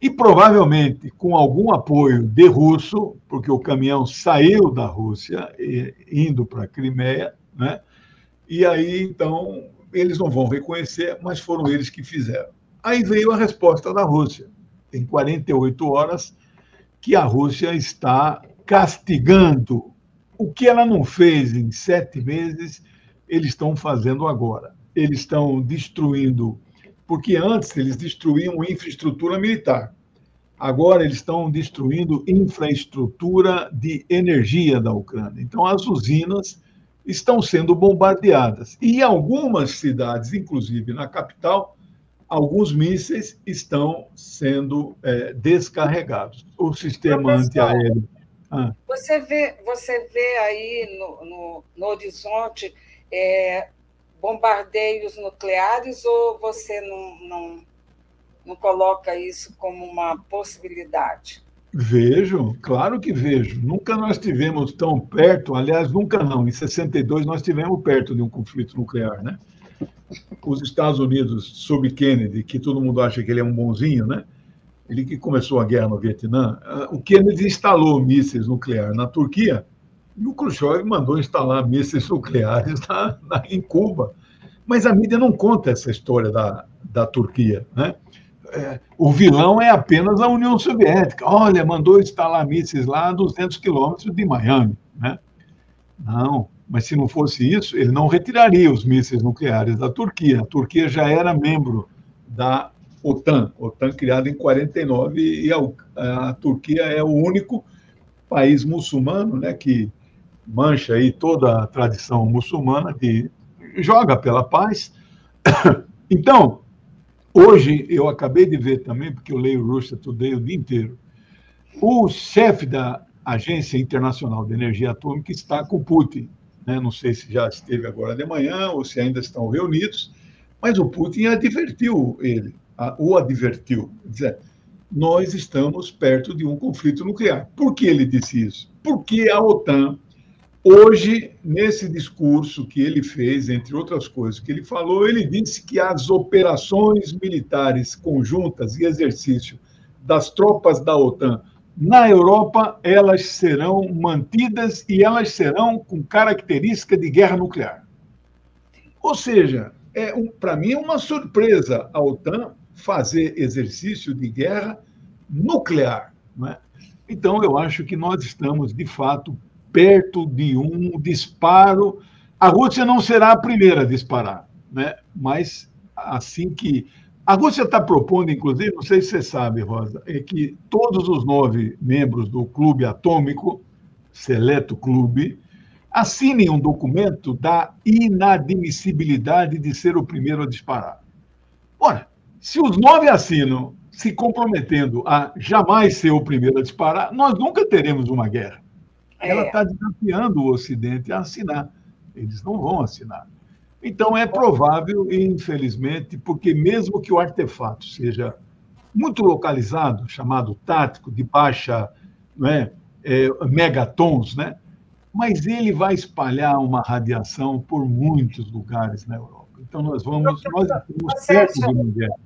e 0.00 0.10
provavelmente 0.10 1.10
com 1.10 1.34
algum 1.34 1.72
apoio 1.72 2.22
de 2.22 2.46
russo, 2.46 3.16
porque 3.28 3.50
o 3.50 3.58
caminhão 3.58 4.06
saiu 4.06 4.70
da 4.70 4.86
Rússia 4.86 5.54
indo 6.10 6.44
para 6.44 6.64
a 6.64 6.68
Crimeia, 6.68 7.34
né? 7.54 7.80
E 8.48 8.64
aí 8.64 9.02
então 9.02 9.64
eles 9.92 10.18
não 10.18 10.30
vão 10.30 10.46
reconhecer, 10.46 11.18
mas 11.22 11.40
foram 11.40 11.68
eles 11.68 11.88
que 11.88 12.02
fizeram. 12.02 12.50
Aí 12.82 13.02
veio 13.02 13.32
a 13.32 13.36
resposta 13.36 13.92
da 13.92 14.04
Rússia. 14.04 14.48
Em 14.92 15.04
48 15.04 15.90
horas, 15.90 16.36
que 17.00 17.16
a 17.16 17.24
Rússia 17.24 17.74
está 17.74 18.42
castigando. 18.64 19.92
O 20.38 20.52
que 20.52 20.68
ela 20.68 20.84
não 20.84 21.02
fez 21.02 21.54
em 21.54 21.70
sete 21.72 22.20
meses, 22.20 22.82
eles 23.28 23.48
estão 23.48 23.74
fazendo 23.74 24.26
agora. 24.28 24.74
Eles 24.94 25.20
estão 25.20 25.60
destruindo, 25.60 26.60
porque 27.06 27.36
antes 27.36 27.76
eles 27.76 27.96
destruíam 27.96 28.64
infraestrutura 28.64 29.38
militar. 29.38 29.94
Agora 30.58 31.04
eles 31.04 31.16
estão 31.16 31.50
destruindo 31.50 32.24
infraestrutura 32.26 33.70
de 33.72 34.04
energia 34.08 34.80
da 34.80 34.92
Ucrânia. 34.92 35.42
Então, 35.42 35.66
as 35.66 35.86
usinas 35.86 36.60
estão 37.04 37.40
sendo 37.42 37.74
bombardeadas. 37.74 38.76
E 38.80 39.02
algumas 39.02 39.72
cidades, 39.72 40.32
inclusive 40.32 40.92
na 40.92 41.06
capital, 41.06 41.76
alguns 42.28 42.74
mísseis 42.74 43.38
estão 43.46 44.08
sendo 44.16 44.96
é, 45.02 45.32
descarregados. 45.34 46.46
O 46.58 46.72
sistema 46.74 47.34
antiaéreo. 47.34 48.08
Ah. 48.50 48.74
Você, 48.88 49.20
vê, 49.20 49.56
você 49.64 50.08
vê 50.08 50.38
aí 50.38 50.98
no, 50.98 51.24
no, 51.28 51.64
no 51.76 51.86
horizonte 51.86 52.74
é, 53.12 53.68
bombardeios 54.26 55.16
nucleares 55.16 56.04
ou 56.04 56.36
você 56.40 56.80
não, 56.80 57.28
não, 57.28 57.60
não 58.44 58.56
coloca 58.56 59.14
isso 59.14 59.54
como 59.56 59.84
uma 59.84 60.18
possibilidade? 60.28 61.44
Vejo, 61.72 62.56
claro 62.60 62.98
que 62.98 63.12
vejo. 63.12 63.60
Nunca 63.62 63.96
nós 63.96 64.18
tivemos 64.18 64.72
tão 64.72 64.98
perto, 64.98 65.54
aliás, 65.54 65.92
nunca 65.92 66.24
não. 66.24 66.48
Em 66.48 66.50
62 66.50 67.24
nós 67.24 67.40
tivemos 67.40 67.80
perto 67.84 68.16
de 68.16 68.22
um 68.22 68.28
conflito 68.28 68.76
nuclear, 68.76 69.22
né? 69.22 69.38
Os 70.44 70.60
Estados 70.60 70.98
Unidos, 70.98 71.64
sob 71.64 71.88
Kennedy, 71.90 72.42
que 72.42 72.58
todo 72.58 72.80
mundo 72.80 73.00
acha 73.00 73.22
que 73.22 73.30
ele 73.30 73.40
é 73.40 73.44
um 73.44 73.52
bonzinho, 73.52 74.06
né? 74.06 74.24
Ele 74.88 75.04
que 75.04 75.16
começou 75.16 75.60
a 75.60 75.64
guerra 75.64 75.88
no 75.88 75.98
Vietnã, 75.98 76.58
ah, 76.64 76.88
o 76.90 77.00
Kennedy 77.00 77.46
instalou 77.46 78.04
mísseis 78.04 78.48
nucleares 78.48 78.96
na 78.96 79.06
Turquia 79.06 79.64
e 80.16 80.26
o 80.26 80.34
Khrushchev 80.34 80.84
mandou 80.84 81.18
instalar 81.18 81.66
mísseis 81.68 82.08
nucleares 82.08 82.80
na, 82.88 83.18
na, 83.28 83.42
em 83.48 83.60
Cuba. 83.60 84.12
Mas 84.64 84.86
a 84.86 84.94
mídia 84.94 85.18
não 85.18 85.30
conta 85.30 85.70
essa 85.70 85.90
história 85.90 86.30
da, 86.30 86.64
da 86.82 87.06
Turquia, 87.06 87.66
né? 87.74 87.94
é, 88.52 88.80
o 88.96 89.12
vilão 89.12 89.60
é 89.60 89.70
apenas 89.70 90.20
a 90.20 90.28
União 90.28 90.58
Soviética. 90.58 91.24
Olha, 91.26 91.64
mandou 91.64 92.00
instalar 92.00 92.46
mísseis 92.46 92.86
lá 92.86 93.08
a 93.08 93.12
200 93.12 93.56
quilômetros 93.58 94.14
de 94.14 94.24
Miami. 94.24 94.76
Né? 94.96 95.18
Não, 95.98 96.48
mas 96.68 96.86
se 96.86 96.96
não 96.96 97.08
fosse 97.08 97.48
isso, 97.48 97.76
ele 97.76 97.92
não 97.92 98.06
retiraria 98.06 98.70
os 98.70 98.84
mísseis 98.84 99.22
nucleares 99.22 99.78
da 99.78 99.90
Turquia. 99.90 100.40
A 100.40 100.46
Turquia 100.46 100.88
já 100.88 101.08
era 101.08 101.34
membro 101.34 101.88
da 102.28 102.70
OTAN, 103.02 103.52
OTAN 103.58 103.92
criada 103.92 104.28
em 104.28 104.34
49, 104.34 105.20
e 105.20 105.52
a, 105.52 106.28
a 106.28 106.34
Turquia 106.34 106.82
é 106.82 107.02
o 107.02 107.12
único 107.12 107.64
país 108.28 108.64
muçulmano 108.64 109.36
né, 109.36 109.52
que 109.52 109.90
mancha 110.46 110.94
aí 110.94 111.12
toda 111.12 111.62
a 111.62 111.66
tradição 111.66 112.24
muçulmana, 112.26 112.94
que 112.94 113.30
joga 113.78 114.16
pela 114.16 114.44
paz. 114.44 114.92
Então, 116.08 116.60
Hoje, 117.38 117.84
eu 117.90 118.08
acabei 118.08 118.46
de 118.46 118.56
ver 118.56 118.78
também, 118.78 119.12
porque 119.12 119.30
eu 119.30 119.36
leio 119.36 119.62
Russia 119.62 119.94
Today 119.94 120.34
o 120.34 120.40
dia 120.40 120.56
inteiro, 120.56 120.98
o 121.82 122.08
chefe 122.08 122.64
da 122.64 123.04
Agência 123.22 123.76
Internacional 123.76 124.46
de 124.46 124.54
Energia 124.54 124.92
Atômica 124.92 125.30
está 125.30 125.62
com 125.62 125.84
Putin. 125.84 126.30
Né? 126.66 126.80
Não 126.80 126.90
sei 126.90 127.12
se 127.12 127.30
já 127.30 127.46
esteve 127.46 127.86
agora 127.86 128.16
de 128.16 128.24
manhã 128.24 128.70
ou 128.70 128.82
se 128.86 128.98
ainda 128.98 129.20
estão 129.20 129.50
reunidos, 129.50 130.14
mas 130.62 130.78
o 130.78 130.88
Putin 130.88 131.26
advertiu 131.26 132.16
ele, 132.22 132.54
o 132.98 133.18
advertiu. 133.18 133.90
Dizer, 134.06 134.38
nós 134.90 135.34
estamos 135.34 135.90
perto 135.90 136.34
de 136.34 136.46
um 136.46 136.56
conflito 136.56 137.04
nuclear. 137.04 137.50
Por 137.54 137.74
que 137.74 137.86
ele 137.86 138.06
disse 138.06 138.46
isso? 138.46 138.72
Porque 138.82 139.28
a 139.28 139.38
OTAN 139.42 139.98
Hoje, 140.68 141.30
nesse 141.44 141.88
discurso 141.88 142.66
que 142.66 142.80
ele 142.80 143.00
fez, 143.00 143.48
entre 143.48 143.72
outras 143.72 144.08
coisas 144.08 144.40
que 144.40 144.50
ele 144.50 144.64
falou, 144.64 145.08
ele 145.08 145.24
disse 145.24 145.62
que 145.62 145.78
as 145.78 146.10
operações 146.10 147.12
militares 147.12 147.94
conjuntas 147.94 148.76
e 148.76 148.84
exercício 148.84 149.60
das 150.02 150.28
tropas 150.28 150.80
da 150.80 150.96
OTAN 150.96 151.40
na 151.76 152.10
Europa, 152.10 152.80
elas 152.82 153.26
serão 153.26 153.86
mantidas 153.94 154.84
e 154.88 155.04
elas 155.04 155.30
serão 155.30 155.78
com 155.78 156.02
característica 156.02 156.98
de 156.98 157.10
guerra 157.10 157.36
nuclear. 157.36 157.86
Ou 159.00 159.14
seja, 159.14 159.70
é 159.94 160.12
um, 160.16 160.26
para 160.26 160.56
mim 160.56 160.72
é 160.72 160.78
uma 160.78 160.98
surpresa 160.98 161.88
a 161.92 162.02
OTAN 162.02 162.56
fazer 162.74 163.34
exercício 163.38 164.12
de 164.12 164.28
guerra 164.28 164.80
nuclear. 165.30 166.12
É? 166.44 166.56
Então, 167.08 167.40
eu 167.44 167.56
acho 167.56 167.84
que 167.84 167.96
nós 167.96 168.24
estamos, 168.24 168.74
de 168.74 168.84
fato, 168.84 169.38
perto 169.76 170.24
de 170.24 170.56
um 170.56 170.98
disparo. 170.98 171.98
A 172.40 172.48
Rússia 172.48 172.82
não 172.82 172.98
será 172.98 173.32
a 173.32 173.36
primeira 173.36 173.82
a 173.82 173.84
disparar, 173.84 174.48
né? 174.72 174.94
mas 175.14 175.70
assim 175.94 176.48
que. 176.48 176.86
A 177.26 177.34
Rússia 177.34 177.64
está 177.64 177.80
propondo, 177.80 178.30
inclusive, 178.30 178.72
não 178.72 178.82
sei 178.82 179.02
se 179.02 179.08
você 179.08 179.20
sabe, 179.20 179.60
Rosa, 179.60 180.00
é 180.06 180.20
que 180.20 180.56
todos 180.70 181.08
os 181.08 181.26
nove 181.26 181.76
membros 181.82 182.28
do 182.28 182.46
clube 182.46 182.84
atômico, 182.84 183.60
seleto 184.12 184.76
clube, 184.76 185.36
assinem 185.90 186.48
um 186.48 186.58
documento 186.58 187.34
da 187.34 187.74
inadmissibilidade 187.84 189.58
de 189.58 189.74
ser 189.74 189.96
o 189.96 190.04
primeiro 190.04 190.44
a 190.44 190.48
disparar. 190.48 191.02
Ora, 191.80 192.06
se 192.38 192.60
os 192.60 192.78
nove 192.78 193.08
assinam 193.08 193.74
se 193.90 194.12
comprometendo 194.12 195.02
a 195.04 195.32
jamais 195.36 195.96
ser 195.96 196.12
o 196.12 196.22
primeiro 196.22 196.60
a 196.60 196.62
disparar, 196.62 197.12
nós 197.12 197.36
nunca 197.36 197.68
teremos 197.68 198.08
uma 198.08 198.28
guerra 198.28 198.62
ela 199.20 199.46
está 199.46 199.60
é. 199.60 199.64
desafiando 199.64 200.40
o 200.40 200.52
Ocidente 200.52 201.12
a 201.12 201.20
assinar. 201.20 201.70
Eles 202.14 202.42
não 202.42 202.58
vão 202.58 202.80
assinar. 202.80 203.26
Então, 203.82 204.16
é 204.16 204.26
provável, 204.26 205.06
infelizmente, 205.12 206.16
porque 206.18 206.54
mesmo 206.54 207.00
que 207.00 207.12
o 207.12 207.18
artefato 207.18 207.84
seja 207.84 208.34
muito 208.94 209.22
localizado, 209.22 210.08
chamado 210.08 210.54
tático, 210.66 211.10
de 211.10 211.22
baixa 211.22 211.88
né, 212.36 212.72
é, 213.04 213.28
megatons, 213.46 214.34
né, 214.34 214.56
mas 215.12 215.46
ele 215.46 215.72
vai 215.72 215.94
espalhar 215.94 216.58
uma 216.58 216.80
radiação 216.80 217.60
por 217.60 217.86
muitos 217.86 218.50
lugares 218.50 219.06
na 219.06 219.16
Europa. 219.16 219.60
Então, 219.60 219.82
nós 219.82 220.02
vamos, 220.02 220.24
nós 220.24 220.38
estamos 220.38 221.26
perto 221.26 221.54
de 221.54 221.90
guerra. 221.92 222.25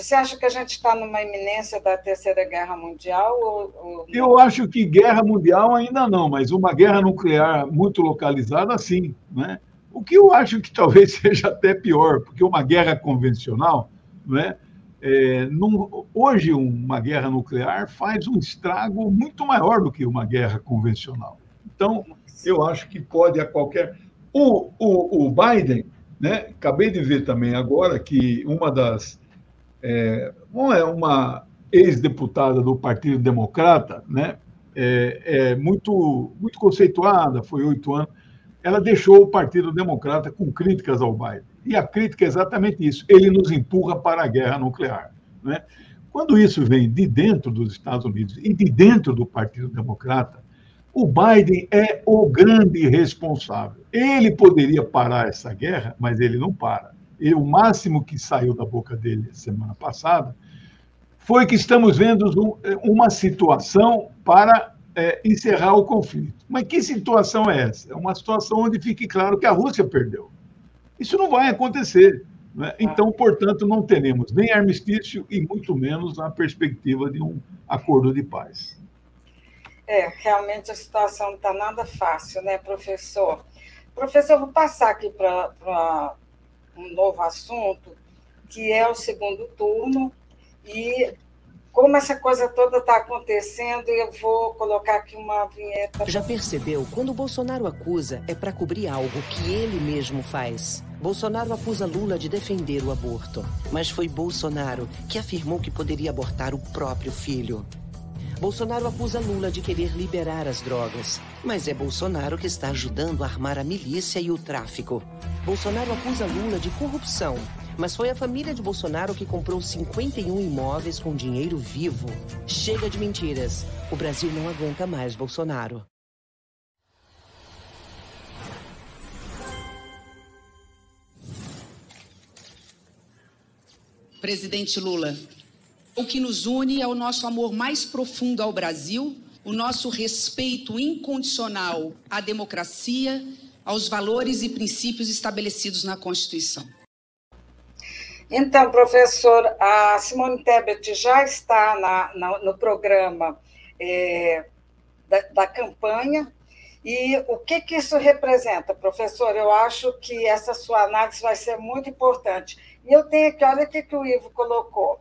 Você 0.00 0.14
acha 0.14 0.34
que 0.34 0.46
a 0.46 0.48
gente 0.48 0.70
está 0.70 0.94
numa 0.96 1.20
iminência 1.20 1.78
da 1.78 1.94
Terceira 1.94 2.48
Guerra 2.48 2.74
Mundial? 2.74 3.38
Ou, 3.38 3.74
ou... 3.76 4.06
Eu 4.08 4.38
acho 4.38 4.66
que 4.66 4.86
guerra 4.86 5.22
mundial 5.22 5.74
ainda 5.74 6.08
não, 6.08 6.26
mas 6.26 6.50
uma 6.50 6.72
guerra 6.72 7.02
nuclear 7.02 7.66
muito 7.70 8.00
localizada, 8.00 8.78
sim. 8.78 9.14
Né? 9.30 9.60
O 9.92 10.02
que 10.02 10.16
eu 10.16 10.32
acho 10.32 10.58
que 10.60 10.72
talvez 10.72 11.12
seja 11.20 11.48
até 11.48 11.74
pior, 11.74 12.20
porque 12.20 12.42
uma 12.42 12.62
guerra 12.62 12.96
convencional, 12.96 13.90
né? 14.26 14.56
É, 15.02 15.48
hoje 16.14 16.52
uma 16.52 17.00
guerra 17.00 17.30
nuclear 17.30 17.88
faz 17.88 18.26
um 18.26 18.38
estrago 18.38 19.10
muito 19.10 19.46
maior 19.46 19.82
do 19.82 19.92
que 19.92 20.06
uma 20.06 20.24
guerra 20.24 20.58
convencional. 20.58 21.38
Então, 21.74 22.04
eu 22.44 22.62
acho 22.62 22.88
que 22.88 23.00
pode 23.00 23.38
a 23.38 23.44
qualquer. 23.44 23.96
O, 24.32 24.70
o, 24.78 25.26
o 25.26 25.30
Biden, 25.30 25.84
né? 26.18 26.46
Acabei 26.50 26.90
de 26.90 27.02
ver 27.02 27.24
também 27.24 27.54
agora 27.54 27.98
que 27.98 28.44
uma 28.46 28.70
das 28.70 29.19
é, 29.82 30.32
é 30.54 30.84
uma 30.84 31.44
ex-deputada 31.72 32.60
do 32.60 32.76
Partido 32.76 33.18
Democrata, 33.18 34.02
né? 34.08 34.36
É, 34.74 35.22
é, 35.24 35.56
muito, 35.56 36.32
muito 36.40 36.58
conceituada, 36.58 37.42
foi 37.42 37.64
oito 37.64 37.94
anos. 37.94 38.08
Ela 38.62 38.80
deixou 38.80 39.22
o 39.22 39.26
Partido 39.26 39.72
Democrata 39.72 40.30
com 40.30 40.52
críticas 40.52 41.00
ao 41.00 41.12
Biden. 41.12 41.42
E 41.64 41.76
a 41.76 41.82
crítica 41.82 42.24
é 42.24 42.28
exatamente 42.28 42.86
isso: 42.86 43.04
ele 43.08 43.30
nos 43.30 43.50
empurra 43.50 43.96
para 43.96 44.22
a 44.22 44.28
guerra 44.28 44.58
nuclear. 44.58 45.12
Né? 45.42 45.62
Quando 46.12 46.38
isso 46.38 46.64
vem 46.64 46.90
de 46.90 47.06
dentro 47.06 47.50
dos 47.50 47.72
Estados 47.72 48.04
Unidos 48.04 48.36
e 48.38 48.52
de 48.52 48.64
dentro 48.66 49.12
do 49.12 49.26
Partido 49.26 49.68
Democrata, 49.68 50.42
o 50.92 51.06
Biden 51.06 51.68
é 51.70 52.02
o 52.04 52.28
grande 52.28 52.88
responsável. 52.88 53.82
Ele 53.92 54.30
poderia 54.32 54.82
parar 54.82 55.28
essa 55.28 55.54
guerra, 55.54 55.94
mas 55.98 56.20
ele 56.20 56.36
não 56.36 56.52
para 56.52 56.92
e 57.20 57.34
o 57.34 57.44
máximo 57.44 58.02
que 58.02 58.18
saiu 58.18 58.54
da 58.54 58.64
boca 58.64 58.96
dele 58.96 59.28
semana 59.32 59.74
passada, 59.74 60.34
foi 61.18 61.46
que 61.46 61.54
estamos 61.54 61.98
vendo 61.98 62.58
uma 62.82 63.10
situação 63.10 64.10
para 64.24 64.74
é, 64.96 65.20
encerrar 65.24 65.74
o 65.74 65.84
conflito. 65.84 66.44
Mas 66.48 66.64
que 66.64 66.82
situação 66.82 67.48
é 67.50 67.68
essa? 67.68 67.92
É 67.92 67.94
uma 67.94 68.14
situação 68.14 68.60
onde 68.60 68.80
fique 68.80 69.06
claro 69.06 69.38
que 69.38 69.46
a 69.46 69.52
Rússia 69.52 69.84
perdeu. 69.84 70.30
Isso 70.98 71.16
não 71.16 71.30
vai 71.30 71.48
acontecer. 71.48 72.24
Né? 72.54 72.74
Então, 72.80 73.12
portanto, 73.12 73.66
não 73.66 73.82
teremos 73.82 74.32
nem 74.32 74.50
armistício 74.50 75.26
e 75.30 75.40
muito 75.40 75.76
menos 75.76 76.18
a 76.18 76.30
perspectiva 76.30 77.10
de 77.10 77.22
um 77.22 77.38
acordo 77.68 78.12
de 78.12 78.22
paz. 78.22 78.80
É, 79.86 80.08
realmente 80.18 80.70
a 80.70 80.74
situação 80.74 81.28
não 81.28 81.36
está 81.36 81.52
nada 81.52 81.84
fácil, 81.84 82.42
né, 82.42 82.58
professor? 82.58 83.44
Professor, 83.94 84.34
eu 84.34 84.38
vou 84.40 84.48
passar 84.48 84.90
aqui 84.90 85.10
para 85.10 86.14
um 86.76 86.92
novo 86.94 87.20
assunto, 87.22 87.96
que 88.48 88.72
é 88.72 88.88
o 88.88 88.94
segundo 88.94 89.46
turno, 89.56 90.12
e 90.64 91.14
como 91.72 91.96
essa 91.96 92.16
coisa 92.16 92.48
toda 92.48 92.78
está 92.78 92.96
acontecendo, 92.96 93.88
eu 93.88 94.10
vou 94.12 94.54
colocar 94.54 94.96
aqui 94.96 95.16
uma 95.16 95.46
vinheta. 95.46 96.04
Já 96.06 96.20
percebeu? 96.20 96.86
Quando 96.90 97.14
Bolsonaro 97.14 97.66
acusa, 97.66 98.22
é 98.26 98.34
para 98.34 98.52
cobrir 98.52 98.88
algo 98.88 99.22
que 99.30 99.52
ele 99.52 99.78
mesmo 99.78 100.22
faz. 100.22 100.82
Bolsonaro 101.00 101.52
acusa 101.52 101.86
Lula 101.86 102.18
de 102.18 102.28
defender 102.28 102.82
o 102.84 102.90
aborto, 102.90 103.44
mas 103.72 103.88
foi 103.88 104.08
Bolsonaro 104.08 104.88
que 105.08 105.18
afirmou 105.18 105.60
que 105.60 105.70
poderia 105.70 106.10
abortar 106.10 106.54
o 106.54 106.58
próprio 106.58 107.12
filho. 107.12 107.64
Bolsonaro 108.40 108.86
acusa 108.88 109.20
Lula 109.20 109.50
de 109.50 109.60
querer 109.60 109.94
liberar 109.94 110.48
as 110.48 110.62
drogas, 110.62 111.20
mas 111.44 111.68
é 111.68 111.74
Bolsonaro 111.74 112.38
que 112.38 112.46
está 112.46 112.70
ajudando 112.70 113.22
a 113.22 113.26
armar 113.26 113.58
a 113.58 113.62
milícia 113.62 114.18
e 114.18 114.30
o 114.30 114.38
tráfico. 114.38 115.02
Bolsonaro 115.44 115.92
acusa 115.92 116.24
Lula 116.24 116.58
de 116.58 116.70
corrupção, 116.70 117.36
mas 117.76 117.94
foi 117.94 118.08
a 118.08 118.14
família 118.14 118.54
de 118.54 118.62
Bolsonaro 118.62 119.14
que 119.14 119.26
comprou 119.26 119.60
51 119.60 120.40
imóveis 120.40 120.98
com 120.98 121.14
dinheiro 121.14 121.58
vivo. 121.58 122.06
Chega 122.46 122.88
de 122.88 122.96
mentiras. 122.96 123.66
O 123.92 123.96
Brasil 123.96 124.32
não 124.32 124.48
aguenta 124.48 124.86
mais 124.86 125.14
Bolsonaro. 125.14 125.84
Presidente 134.22 134.80
Lula, 134.80 135.14
O 136.00 136.06
que 136.06 136.18
nos 136.18 136.46
une 136.46 136.80
é 136.80 136.86
o 136.86 136.94
nosso 136.94 137.26
amor 137.26 137.52
mais 137.52 137.84
profundo 137.84 138.42
ao 138.42 138.50
Brasil, 138.54 139.18
o 139.44 139.52
nosso 139.52 139.90
respeito 139.90 140.80
incondicional 140.80 141.92
à 142.08 142.22
democracia, 142.22 143.22
aos 143.62 143.86
valores 143.86 144.40
e 144.40 144.48
princípios 144.48 145.10
estabelecidos 145.10 145.84
na 145.84 145.98
Constituição. 145.98 146.66
Então, 148.30 148.70
professor, 148.70 149.44
a 149.60 149.98
Simone 149.98 150.42
Tebet 150.42 150.94
já 150.94 151.22
está 151.22 151.78
na, 151.78 152.10
na, 152.14 152.38
no 152.38 152.56
programa 152.56 153.38
é, 153.78 154.46
da, 155.06 155.20
da, 155.34 155.46
campanha. 155.46 156.32
E 156.82 157.18
o 157.28 157.36
que, 157.36 157.60
que 157.60 157.76
isso 157.76 157.98
representa, 157.98 158.74
professor? 158.74 159.36
Eu 159.36 159.52
acho 159.52 159.92
que 159.98 160.26
essa 160.26 160.54
sua 160.54 160.84
análise 160.84 161.20
vai 161.20 161.36
ser 161.36 161.58
muito 161.58 161.90
importante. 161.90 162.56
E 162.88 162.90
eu 162.90 163.04
tenho 163.04 163.28
aqui, 163.28 163.44
olha 163.44 163.64
o 163.64 163.68
que, 163.68 163.82
que 163.82 163.94
o 163.94 164.06
Ivo 164.06 164.30
colocou. 164.30 164.98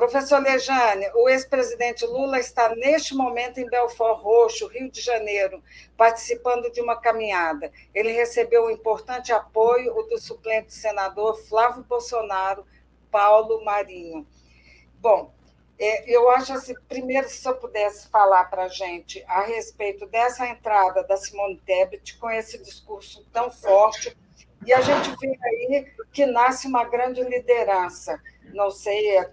Professor 0.00 0.40
Lejane, 0.40 1.10
o 1.14 1.28
ex-presidente 1.28 2.06
Lula 2.06 2.40
está 2.40 2.74
neste 2.74 3.14
momento 3.14 3.58
em 3.60 3.68
Belfort 3.68 4.18
Roxo, 4.22 4.66
Rio 4.66 4.90
de 4.90 4.98
Janeiro, 4.98 5.62
participando 5.94 6.72
de 6.72 6.80
uma 6.80 6.98
caminhada. 6.98 7.70
Ele 7.94 8.10
recebeu 8.10 8.64
um 8.64 8.70
importante 8.70 9.30
apoio 9.30 9.92
do 10.04 10.16
suplente 10.16 10.72
senador 10.72 11.36
Flávio 11.46 11.84
Bolsonaro, 11.84 12.64
Paulo 13.10 13.62
Marinho. 13.62 14.26
Bom, 14.94 15.34
é, 15.78 16.10
eu 16.10 16.30
acho 16.30 16.54
assim, 16.54 16.72
primeiro, 16.88 17.28
se 17.28 17.46
eu 17.46 17.56
pudesse 17.56 18.08
falar 18.08 18.46
para 18.46 18.64
a 18.64 18.68
gente 18.68 19.22
a 19.28 19.42
respeito 19.42 20.06
dessa 20.06 20.48
entrada 20.48 21.04
da 21.04 21.18
Simone 21.18 21.60
Tebet 21.66 22.16
com 22.16 22.30
esse 22.30 22.56
discurso 22.56 23.22
tão 23.30 23.50
forte, 23.50 24.16
e 24.64 24.72
a 24.72 24.80
gente 24.80 25.14
vê 25.20 25.38
aí 25.42 25.92
que 26.10 26.24
nasce 26.24 26.66
uma 26.66 26.84
grande 26.84 27.22
liderança. 27.22 28.18
Não 28.54 28.70
sei 28.70 29.16
é, 29.18 29.30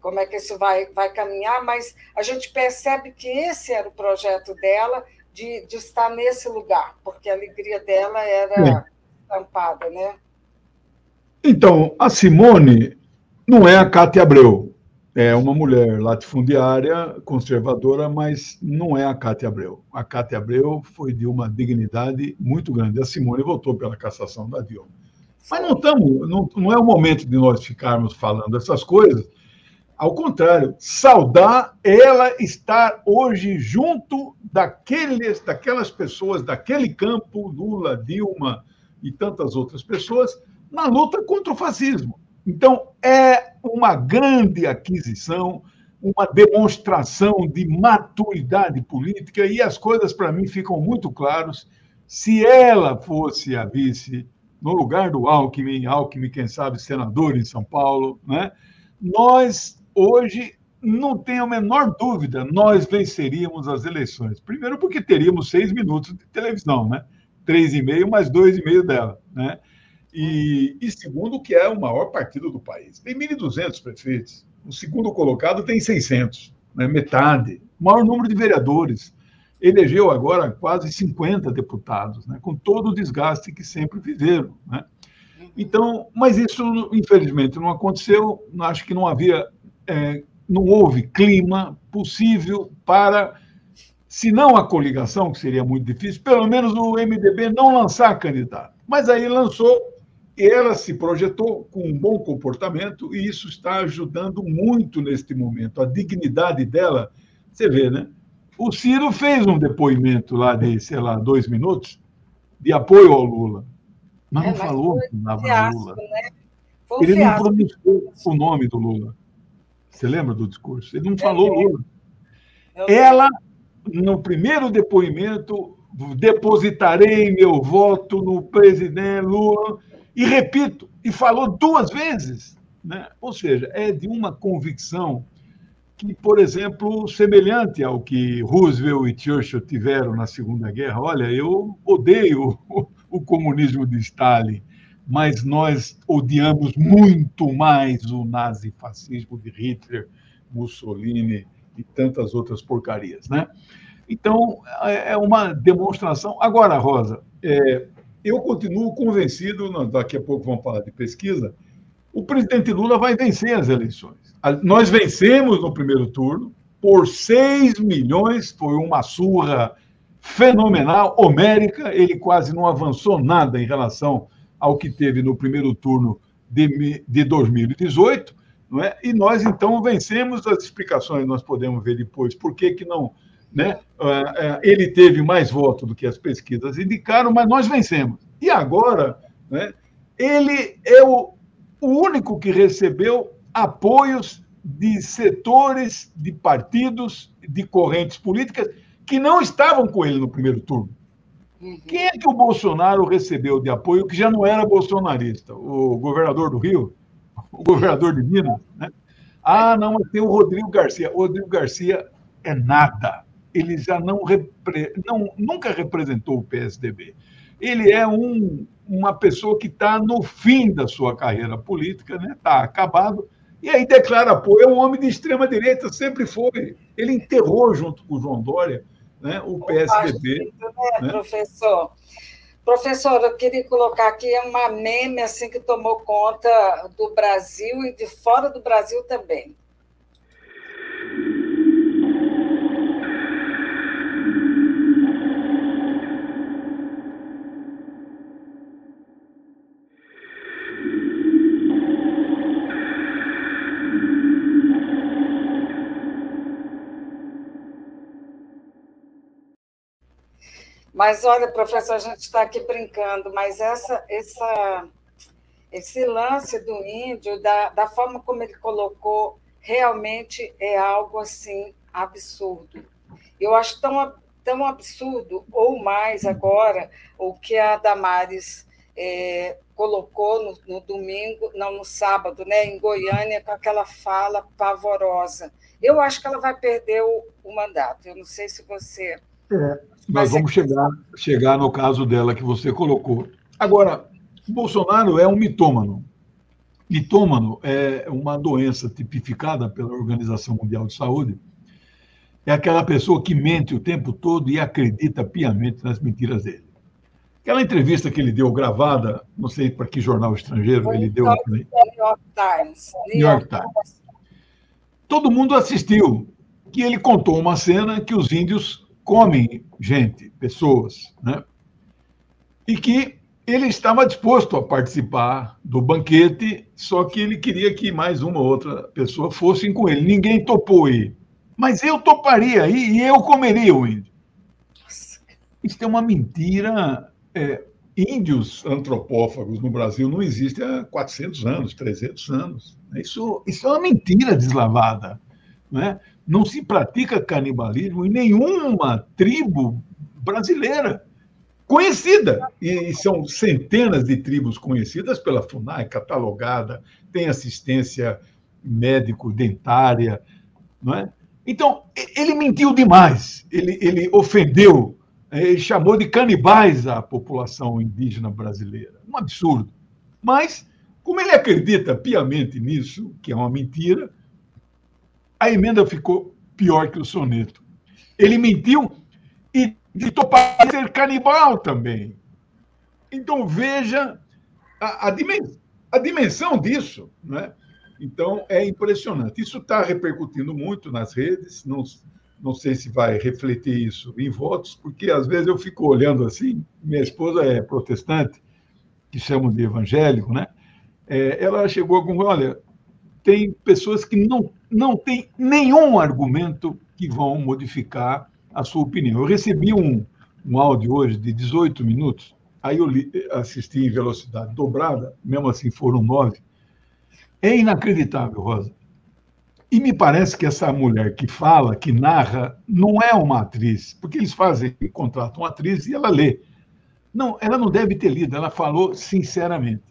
como 0.00 0.20
é 0.20 0.26
que 0.26 0.36
isso 0.36 0.58
vai, 0.58 0.86
vai 0.86 1.12
caminhar, 1.12 1.64
mas 1.64 1.94
a 2.16 2.22
gente 2.22 2.50
percebe 2.52 3.12
que 3.12 3.28
esse 3.28 3.72
era 3.72 3.88
o 3.88 3.92
projeto 3.92 4.54
dela 4.54 5.04
de, 5.32 5.66
de 5.66 5.76
estar 5.76 6.10
nesse 6.10 6.48
lugar, 6.48 6.96
porque 7.04 7.28
a 7.28 7.34
alegria 7.34 7.80
dela 7.80 8.22
era 8.22 8.84
estampada, 9.22 9.90
né? 9.90 10.14
Então, 11.42 11.94
a 11.98 12.10
Simone 12.10 12.98
não 13.46 13.66
é 13.68 13.76
a 13.76 13.88
Cátia 13.88 14.22
Abreu. 14.22 14.74
É 15.14 15.34
uma 15.34 15.52
mulher 15.52 16.00
latifundiária, 16.00 17.16
conservadora, 17.24 18.08
mas 18.08 18.58
não 18.62 18.96
é 18.96 19.04
a 19.04 19.14
Cátia 19.14 19.48
Abreu. 19.48 19.82
A 19.92 20.04
Cátia 20.04 20.38
Abreu 20.38 20.80
foi 20.84 21.12
de 21.12 21.26
uma 21.26 21.48
dignidade 21.48 22.36
muito 22.38 22.72
grande. 22.72 23.00
A 23.00 23.04
Simone 23.04 23.42
votou 23.42 23.74
pela 23.74 23.96
cassação 23.96 24.48
da 24.48 24.60
Dilma. 24.60 24.88
Mas 25.50 25.62
não, 25.62 25.72
estamos, 25.72 26.28
não, 26.28 26.48
não 26.56 26.72
é 26.72 26.76
o 26.76 26.84
momento 26.84 27.26
de 27.26 27.36
nós 27.36 27.64
ficarmos 27.64 28.14
falando 28.14 28.56
essas 28.56 28.84
coisas, 28.84 29.28
ao 29.98 30.14
contrário, 30.14 30.76
saudar 30.78 31.76
ela 31.82 32.32
estar 32.38 33.02
hoje 33.04 33.58
junto 33.58 34.36
daqueles, 34.44 35.40
daquelas 35.40 35.90
pessoas, 35.90 36.40
daquele 36.40 36.88
campo, 36.94 37.48
Lula, 37.48 37.96
Dilma 37.96 38.64
e 39.02 39.10
tantas 39.10 39.56
outras 39.56 39.82
pessoas, 39.82 40.40
na 40.70 40.86
luta 40.86 41.20
contra 41.24 41.52
o 41.52 41.56
fascismo. 41.56 42.18
Então, 42.46 42.92
é 43.02 43.54
uma 43.60 43.96
grande 43.96 44.68
aquisição, 44.68 45.62
uma 46.00 46.26
demonstração 46.26 47.34
de 47.52 47.66
maturidade 47.66 48.80
política, 48.82 49.46
e 49.46 49.60
as 49.60 49.76
coisas, 49.76 50.12
para 50.12 50.30
mim, 50.30 50.46
ficam 50.46 50.80
muito 50.80 51.10
claras. 51.10 51.68
Se 52.06 52.46
ela 52.46 52.96
fosse 52.96 53.56
a 53.56 53.64
vice, 53.64 54.28
no 54.62 54.72
lugar 54.72 55.10
do 55.10 55.26
Alckmin, 55.26 55.86
Alckmin, 55.86 56.30
quem 56.30 56.46
sabe, 56.46 56.80
senador 56.80 57.36
em 57.36 57.44
São 57.44 57.64
Paulo, 57.64 58.20
né? 58.26 58.52
nós 59.00 59.77
hoje 59.98 60.54
não 60.80 61.18
tenho 61.18 61.44
a 61.44 61.46
menor 61.46 61.94
dúvida, 61.98 62.44
nós 62.44 62.86
venceríamos 62.86 63.66
as 63.66 63.84
eleições. 63.84 64.40
Primeiro, 64.40 64.78
porque 64.78 65.02
teríamos 65.02 65.50
seis 65.50 65.72
minutos 65.72 66.14
de 66.16 66.26
televisão, 66.26 66.88
né? 66.88 67.04
Três 67.44 67.74
e 67.74 67.82
meio 67.82 68.08
mais 68.08 68.30
dois 68.30 68.58
e 68.58 68.64
meio 68.64 68.84
dela, 68.84 69.20
né? 69.34 69.58
E, 70.12 70.76
e 70.80 70.90
segundo, 70.90 71.42
que 71.42 71.54
é 71.54 71.68
o 71.68 71.78
maior 71.78 72.06
partido 72.06 72.50
do 72.50 72.60
país. 72.60 72.98
Tem 72.98 73.14
1.200 73.14 73.82
prefeitos. 73.82 74.46
O 74.64 74.72
segundo 74.72 75.12
colocado 75.12 75.64
tem 75.64 75.80
600, 75.80 76.54
né? 76.74 76.88
metade. 76.88 77.60
O 77.78 77.84
maior 77.84 78.04
número 78.04 78.28
de 78.28 78.34
vereadores. 78.34 79.14
Elegeu 79.60 80.10
agora 80.10 80.52
quase 80.52 80.90
50 80.92 81.50
deputados, 81.50 82.26
né? 82.26 82.38
com 82.40 82.54
todo 82.54 82.90
o 82.90 82.94
desgaste 82.94 83.52
que 83.52 83.64
sempre 83.64 84.00
fizeram. 84.00 84.56
Né? 84.66 84.84
Então, 85.56 86.08
mas 86.14 86.38
isso, 86.38 86.62
infelizmente, 86.92 87.58
não 87.58 87.68
aconteceu. 87.68 88.40
Acho 88.60 88.86
que 88.86 88.94
não 88.94 89.06
havia 89.06 89.44
é, 89.88 90.22
não 90.48 90.64
houve 90.64 91.02
clima 91.02 91.78
possível 91.90 92.70
para, 92.84 93.34
se 94.06 94.30
não 94.30 94.56
a 94.56 94.68
coligação, 94.68 95.32
que 95.32 95.40
seria 95.40 95.64
muito 95.64 95.84
difícil, 95.84 96.22
pelo 96.22 96.46
menos 96.46 96.72
o 96.74 96.92
MDB 96.92 97.50
não 97.50 97.74
lançar 97.74 98.14
candidato. 98.18 98.74
Mas 98.86 99.08
aí 99.08 99.28
lançou 99.28 99.80
e 100.36 100.46
ela 100.46 100.74
se 100.74 100.94
projetou 100.94 101.64
com 101.64 101.88
um 101.88 101.98
bom 101.98 102.18
comportamento 102.20 103.14
e 103.14 103.26
isso 103.26 103.48
está 103.48 103.76
ajudando 103.78 104.42
muito 104.42 105.00
neste 105.00 105.34
momento. 105.34 105.82
A 105.82 105.86
dignidade 105.86 106.64
dela, 106.64 107.10
você 107.52 107.68
vê, 107.68 107.90
né? 107.90 108.06
O 108.56 108.72
Ciro 108.72 109.10
fez 109.12 109.46
um 109.46 109.58
depoimento 109.58 110.36
lá 110.36 110.54
de, 110.54 110.78
sei 110.80 110.98
lá, 110.98 111.16
dois 111.16 111.48
minutos 111.48 112.00
de 112.60 112.72
apoio 112.72 113.12
ao 113.12 113.24
Lula, 113.24 113.64
mas 114.30 114.44
é, 114.44 114.46
não 114.46 114.58
mas 114.58 114.66
falou 114.66 114.98
que 114.98 115.16
Lula. 115.16 115.96
Né? 115.96 116.28
Ele 117.00 117.14
não 117.16 117.34
pronunciou 117.36 118.12
o 118.26 118.34
nome 118.34 118.68
do 118.68 118.78
Lula. 118.78 119.14
Você 119.98 120.06
lembra 120.06 120.32
do 120.32 120.46
discurso? 120.46 120.96
Ele 120.96 121.10
não 121.10 121.18
falou 121.18 121.52
Lula. 121.52 121.84
Ela, 122.88 123.28
no 123.92 124.22
primeiro 124.22 124.70
depoimento, 124.70 125.76
depositarei 126.16 127.32
meu 127.32 127.60
voto 127.60 128.22
no 128.22 128.40
presidente 128.40 129.26
Lula, 129.26 129.80
e 130.14 130.24
repito, 130.24 130.88
e 131.02 131.10
falou 131.10 131.48
duas 131.48 131.90
vezes. 131.90 132.56
Né? 132.84 133.08
Ou 133.20 133.32
seja, 133.32 133.68
é 133.74 133.90
de 133.90 134.06
uma 134.06 134.30
convicção 134.30 135.24
que, 135.96 136.14
por 136.14 136.38
exemplo, 136.38 137.08
semelhante 137.08 137.82
ao 137.82 138.00
que 138.00 138.40
Roosevelt 138.42 139.10
e 139.12 139.20
Churchill 139.20 139.62
tiveram 139.62 140.14
na 140.14 140.28
Segunda 140.28 140.70
Guerra. 140.70 141.00
Olha, 141.00 141.24
eu 141.24 141.76
odeio 141.84 142.56
o 143.10 143.20
comunismo 143.20 143.84
de 143.84 143.98
Stalin, 143.98 144.62
mas 145.08 145.42
nós 145.42 145.98
odiamos 146.06 146.74
muito 146.76 147.50
mais 147.50 148.04
o 148.04 148.26
nazifascismo 148.26 149.38
de 149.38 149.48
Hitler, 149.48 150.06
Mussolini 150.52 151.46
e 151.78 151.82
tantas 151.82 152.34
outras 152.34 152.60
porcarias, 152.60 153.26
né? 153.26 153.46
Então, 154.06 154.60
é, 154.82 155.12
é 155.12 155.16
uma 155.16 155.54
demonstração. 155.54 156.36
Agora, 156.42 156.76
Rosa, 156.76 157.22
é, 157.42 157.86
eu 158.22 158.38
continuo 158.40 158.94
convencido, 158.94 159.86
daqui 159.86 160.18
a 160.18 160.20
pouco 160.20 160.44
vamos 160.44 160.62
falar 160.62 160.80
de 160.80 160.90
pesquisa, 160.90 161.54
o 162.12 162.22
presidente 162.22 162.72
Lula 162.72 162.98
vai 162.98 163.16
vencer 163.16 163.56
as 163.56 163.68
eleições. 163.68 164.16
Nós 164.62 164.90
vencemos 164.90 165.60
no 165.62 165.72
primeiro 165.72 166.10
turno 166.10 166.52
por 166.80 167.06
6 167.06 167.80
milhões, 167.80 168.50
foi 168.50 168.74
uma 168.74 169.02
surra 169.02 169.74
fenomenal, 170.20 171.14
homérica, 171.18 171.94
ele 171.94 172.18
quase 172.18 172.54
não 172.54 172.66
avançou 172.66 173.22
nada 173.22 173.60
em 173.60 173.66
relação 173.66 174.28
ao 174.58 174.76
que 174.76 174.90
teve 174.90 175.22
no 175.22 175.36
primeiro 175.36 175.74
turno 175.74 176.20
de, 176.50 177.04
de 177.06 177.24
2018, 177.24 178.34
não 178.70 178.82
é? 178.82 178.96
e 179.02 179.12
nós 179.12 179.42
então 179.42 179.82
vencemos 179.82 180.46
as 180.46 180.64
explicações, 180.64 181.26
nós 181.26 181.42
podemos 181.42 181.82
ver 181.82 181.96
depois 181.96 182.34
por 182.34 182.54
que, 182.54 182.72
que 182.72 182.84
não. 182.84 183.12
Né? 183.52 183.78
Ah, 183.98 184.34
ah, 184.36 184.60
ele 184.62 184.88
teve 184.88 185.22
mais 185.22 185.50
votos 185.50 185.88
do 185.88 185.94
que 185.94 186.06
as 186.06 186.18
pesquisas 186.18 186.76
indicaram, 186.76 187.32
mas 187.32 187.48
nós 187.48 187.66
vencemos. 187.66 188.18
E 188.40 188.50
agora, 188.50 189.18
né, 189.50 189.72
ele 190.18 190.78
é 190.84 191.02
o, 191.02 191.34
o 191.80 191.86
único 191.86 192.38
que 192.38 192.50
recebeu 192.50 193.32
apoios 193.54 194.44
de 194.62 195.00
setores, 195.00 196.12
de 196.14 196.30
partidos, 196.30 197.34
de 197.40 197.64
correntes 197.64 198.18
políticas 198.18 198.68
que 199.06 199.18
não 199.18 199.40
estavam 199.40 199.86
com 199.86 200.04
ele 200.04 200.18
no 200.18 200.28
primeiro 200.28 200.60
turno. 200.60 200.94
Uhum. 201.60 201.80
Quem 201.86 202.06
é 202.06 202.10
que 202.12 202.28
o 202.28 202.32
Bolsonaro 202.32 203.04
recebeu 203.04 203.60
de 203.60 203.68
apoio 203.68 204.06
que 204.06 204.16
já 204.16 204.30
não 204.30 204.46
era 204.46 204.66
bolsonarista? 204.66 205.54
O 205.54 205.96
governador 205.98 206.50
do 206.50 206.58
Rio? 206.58 206.94
O 207.50 207.64
governador 207.64 208.14
de 208.14 208.22
Minas? 208.22 208.60
Né? 208.76 208.90
Ah, 209.42 209.76
não, 209.76 209.94
mas 209.94 210.10
tem 210.10 210.20
o 210.20 210.26
Rodrigo 210.26 210.70
Garcia. 210.70 211.10
O 211.12 211.18
Rodrigo 211.18 211.48
Garcia 211.48 212.06
é 212.44 212.54
nada. 212.54 213.24
Ele 213.52 213.76
já 213.76 213.98
não, 213.98 214.22
repre... 214.22 214.92
não 215.06 215.28
nunca 215.36 215.72
representou 215.72 216.38
o 216.38 216.42
PSDB. 216.44 217.14
Ele 217.60 217.90
é 217.90 218.06
um, 218.06 218.66
uma 218.86 219.12
pessoa 219.12 219.58
que 219.58 219.66
está 219.66 219.98
no 219.98 220.22
fim 220.22 220.72
da 220.72 220.86
sua 220.86 221.16
carreira 221.16 221.58
política, 221.58 222.14
está 222.14 222.28
né? 222.28 222.36
Tá 222.40 222.62
acabado, 222.62 223.28
e 223.62 223.68
aí 223.68 223.86
declara 223.86 224.32
apoio. 224.32 224.64
É 224.64 224.68
um 224.68 224.78
homem 224.78 225.00
de 225.00 225.08
extrema 225.08 225.48
direita, 225.48 225.92
sempre 225.92 226.26
foi. 226.26 226.76
Ele 226.96 227.12
enterrou 227.12 227.74
junto 227.74 228.04
com 228.04 228.16
o 228.16 228.20
João 228.20 228.40
Dória 228.40 228.84
né, 229.20 229.40
o 229.44 229.58
PSDB. 229.60 230.52
né, 230.58 230.70
né? 231.00 231.12
Professor. 231.12 231.92
Professor, 232.64 233.22
eu 233.22 233.36
queria 233.36 233.64
colocar 233.64 234.08
aqui 234.08 234.30
uma 234.40 234.68
meme 234.68 235.22
assim 235.22 235.48
que 235.48 235.58
tomou 235.58 236.00
conta 236.00 236.48
do 236.96 237.14
Brasil 237.14 237.82
e 237.84 237.94
de 237.94 238.06
fora 238.06 238.50
do 238.50 238.60
Brasil 238.60 239.02
também. 239.04 239.56
Mas 260.98 261.24
olha, 261.24 261.46
professor, 261.52 261.94
a 261.94 261.98
gente 262.00 262.22
está 262.22 262.42
aqui 262.42 262.58
brincando, 262.58 263.32
mas 263.32 263.60
essa, 263.60 264.04
essa, 264.08 264.88
esse 265.70 266.04
lance 266.04 266.58
do 266.58 266.74
índio, 266.84 267.40
da, 267.40 267.68
da 267.68 267.86
forma 267.86 268.20
como 268.20 268.42
ele 268.42 268.54
colocou, 268.54 269.38
realmente 269.60 270.52
é 270.58 270.76
algo 270.76 271.20
assim 271.20 271.72
absurdo. 271.92 272.84
Eu 273.40 273.54
acho 273.54 273.80
tão, 273.80 274.12
tão 274.42 274.66
absurdo, 274.66 275.46
ou 275.52 275.78
mais 275.78 276.24
agora, 276.24 276.90
o 277.16 277.32
que 277.32 277.56
a 277.56 277.76
Damares 277.76 278.66
é, 278.96 279.56
colocou 279.76 280.42
no, 280.42 280.58
no, 280.66 280.80
domingo, 280.80 281.52
não, 281.54 281.74
no 281.74 281.84
sábado, 281.84 282.44
né, 282.44 282.64
em 282.64 282.80
Goiânia, 282.80 283.40
com 283.40 283.52
aquela 283.52 283.84
fala 283.84 284.44
pavorosa. 284.56 285.52
Eu 285.80 286.00
acho 286.00 286.20
que 286.20 286.26
ela 286.26 286.40
vai 286.40 286.58
perder 286.58 287.04
o, 287.04 287.24
o 287.44 287.54
mandato. 287.54 288.08
Eu 288.08 288.16
não 288.16 288.24
sei 288.24 288.48
se 288.48 288.64
você. 288.64 289.20
É, 289.52 289.97
nós 290.08 290.30
vamos 290.30 290.52
chegar, 290.52 290.88
chegar 291.16 291.58
no 291.58 291.70
caso 291.70 292.06
dela 292.06 292.34
que 292.34 292.42
você 292.42 292.72
colocou. 292.72 293.28
Agora, 293.58 294.08
Bolsonaro 294.48 295.18
é 295.18 295.28
um 295.28 295.36
mitômano. 295.36 296.02
Mitômano 296.88 297.58
é 297.62 298.06
uma 298.08 298.38
doença 298.38 298.88
tipificada 298.88 299.68
pela 299.68 299.92
Organização 299.92 300.56
Mundial 300.60 300.86
de 300.86 300.94
Saúde. 300.94 301.38
É 302.46 302.52
aquela 302.52 302.82
pessoa 302.82 303.22
que 303.22 303.34
mente 303.34 303.74
o 303.74 303.80
tempo 303.80 304.10
todo 304.10 304.48
e 304.48 304.58
acredita 304.58 305.22
piamente 305.22 305.84
nas 305.84 306.00
mentiras 306.00 306.44
dele. 306.44 306.64
Aquela 307.42 307.60
entrevista 307.60 308.10
que 308.10 308.20
ele 308.20 308.32
deu 308.32 308.50
gravada, 308.50 309.22
não 309.36 309.48
sei 309.48 309.70
para 309.70 309.86
que 309.86 310.00
jornal 310.00 310.34
estrangeiro 310.34 310.84
Foi 310.84 310.96
ele 310.96 311.10
deu. 311.10 311.26
New 311.46 311.66
York 311.96 312.22
Times. 312.34 312.92
New 313.12 313.20
York 313.20 313.48
Times. 313.48 314.02
Todo 315.06 315.30
mundo 315.30 315.54
assistiu, 315.54 316.26
que 316.72 316.82
ele 316.82 316.98
contou 316.98 317.38
uma 317.38 317.56
cena 317.56 318.00
que 318.00 318.14
os 318.14 318.32
índios 318.32 318.87
comem 319.08 319.64
gente, 319.80 320.28
pessoas, 320.38 321.14
né? 321.22 321.42
E 322.66 322.76
que 322.76 323.14
ele 323.46 323.66
estava 323.66 324.04
disposto 324.04 324.54
a 324.54 324.62
participar 324.62 325.58
do 325.64 325.80
banquete, 325.80 326.66
só 326.76 327.04
que 327.04 327.18
ele 327.18 327.38
queria 327.38 327.74
que 327.74 327.90
mais 327.90 328.22
uma 328.22 328.38
outra 328.38 328.82
pessoa 328.88 329.30
fossem 329.30 329.72
com 329.72 329.88
ele. 329.88 330.02
Ninguém 330.02 330.44
topou 330.44 330.90
ir. 330.90 331.16
Mas 331.56 331.82
eu 331.82 331.98
toparia 331.98 332.68
e 332.68 333.00
eu 333.00 333.22
comeria 333.22 333.74
o 333.74 333.86
índio. 333.86 334.12
Isso 335.64 335.78
é 335.80 335.86
uma 335.86 336.02
mentira 336.02 337.10
é, 337.34 337.64
índios 337.96 338.62
antropófagos 338.66 339.58
no 339.58 339.70
Brasil 339.70 340.06
não 340.10 340.20
existem 340.20 340.64
há 340.64 340.84
400 340.84 341.46
anos, 341.46 341.72
300 341.72 342.28
anos. 342.28 342.78
Isso, 342.94 343.42
isso 343.46 343.66
é 343.66 343.70
uma 343.70 343.80
mentira 343.80 344.36
deslavada. 344.36 345.18
Não, 345.70 345.82
é? 345.82 345.98
Não 346.28 346.44
se 346.44 346.62
pratica 346.62 347.20
canibalismo 347.20 348.04
em 348.04 348.10
nenhuma 348.10 349.06
tribo 349.16 349.82
brasileira 350.22 351.02
conhecida. 351.66 352.48
E 352.60 352.94
são 352.94 353.26
centenas 353.26 354.04
de 354.04 354.18
tribos 354.18 354.58
conhecidas 354.58 355.18
pela 355.18 355.42
FUNAI, 355.42 355.86
catalogada, 355.86 356.82
tem 357.10 357.28
assistência 357.28 358.20
médico-dentária. 358.62 360.20
Não 360.82 360.94
é? 360.94 361.12
Então, 361.46 361.84
ele 362.14 362.34
mentiu 362.34 362.74
demais, 362.74 363.46
ele, 363.50 363.78
ele 363.80 364.10
ofendeu 364.12 364.98
ele 365.30 365.58
chamou 365.58 365.96
de 365.96 366.08
canibais 366.08 366.86
a 366.86 367.02
população 367.02 367.80
indígena 367.80 368.30
brasileira. 368.30 368.94
Um 369.06 369.16
absurdo. 369.16 369.70
Mas, 370.22 370.66
como 371.02 371.20
ele 371.20 371.30
acredita 371.30 371.94
piamente 371.94 372.58
nisso, 372.58 373.14
que 373.22 373.32
é 373.32 373.36
uma 373.36 373.50
mentira, 373.50 374.10
a 375.38 375.50
emenda 375.50 375.86
ficou 375.86 376.34
pior 376.56 376.90
que 376.90 376.98
o 376.98 377.04
soneto. 377.04 377.62
Ele 378.18 378.36
mentiu 378.36 378.90
e 379.54 379.76
ditou 379.94 380.26
para 380.26 380.68
ser 380.70 380.90
canibal 380.90 381.58
também. 381.58 382.16
Então, 383.10 383.46
veja 383.46 384.20
a, 384.80 385.08
a, 385.08 385.10
dimensão, 385.10 385.60
a 385.92 385.98
dimensão 385.98 386.58
disso. 386.58 387.10
Né? 387.22 387.52
Então, 388.00 388.44
é 388.48 388.64
impressionante. 388.66 389.40
Isso 389.40 389.58
está 389.58 389.82
repercutindo 389.82 390.52
muito 390.52 390.90
nas 390.90 391.12
redes, 391.12 391.64
não, 391.64 391.84
não 392.40 392.54
sei 392.54 392.74
se 392.74 392.88
vai 392.88 393.18
refletir 393.18 393.86
isso 393.86 394.14
em 394.18 394.30
votos, 394.30 394.74
porque 394.74 395.10
às 395.10 395.26
vezes 395.26 395.46
eu 395.46 395.58
fico 395.58 395.86
olhando 395.86 396.24
assim, 396.24 396.64
minha 396.82 397.02
esposa 397.02 397.44
é 397.44 397.62
protestante, 397.62 398.42
que 399.10 399.18
chamam 399.18 399.50
de 399.50 399.62
evangélico, 399.62 400.32
né? 400.32 400.48
É, 401.06 401.42
ela 401.42 401.66
chegou 401.66 402.04
com, 402.04 402.18
olha, 402.18 402.58
tem 403.28 403.52
pessoas 403.62 404.06
que 404.06 404.16
não, 404.16 404.50
não 404.70 404.96
têm 404.96 405.28
nenhum 405.36 406.00
argumento 406.00 406.80
que 406.96 407.06
vão 407.06 407.38
modificar 407.38 408.30
a 408.54 408.64
sua 408.64 408.80
opinião. 408.80 409.20
Eu 409.20 409.26
recebi 409.26 409.74
um, 409.74 410.02
um 410.46 410.58
áudio 410.58 410.94
hoje 410.94 411.18
de 411.18 411.30
18 411.30 411.84
minutos, 411.84 412.34
aí 412.62 412.78
eu 412.78 412.86
li, 412.86 413.12
assisti 413.32 413.84
em 413.84 413.90
velocidade 413.90 414.54
dobrada, 414.54 415.14
mesmo 415.22 415.46
assim 415.46 415.70
foram 415.70 416.02
nove. 416.02 416.38
É 417.42 417.54
inacreditável, 417.54 418.40
Rosa. 418.40 418.72
E 419.70 419.78
me 419.78 419.92
parece 419.92 420.34
que 420.34 420.46
essa 420.46 420.72
mulher 420.72 421.14
que 421.14 421.28
fala, 421.28 421.76
que 421.76 421.92
narra, 421.92 422.58
não 422.66 422.94
é 423.02 423.12
uma 423.12 423.42
atriz, 423.42 423.92
porque 424.00 424.16
eles 424.16 424.32
fazem, 424.32 424.74
contratam 424.90 425.42
uma 425.42 425.50
atriz 425.50 425.86
e 425.86 425.94
ela 425.94 426.08
lê. 426.08 426.40
Não, 427.12 427.36
ela 427.42 427.58
não 427.58 427.70
deve 427.70 427.94
ter 427.94 428.08
lido, 428.08 428.34
ela 428.34 428.48
falou 428.48 428.94
sinceramente 428.94 429.82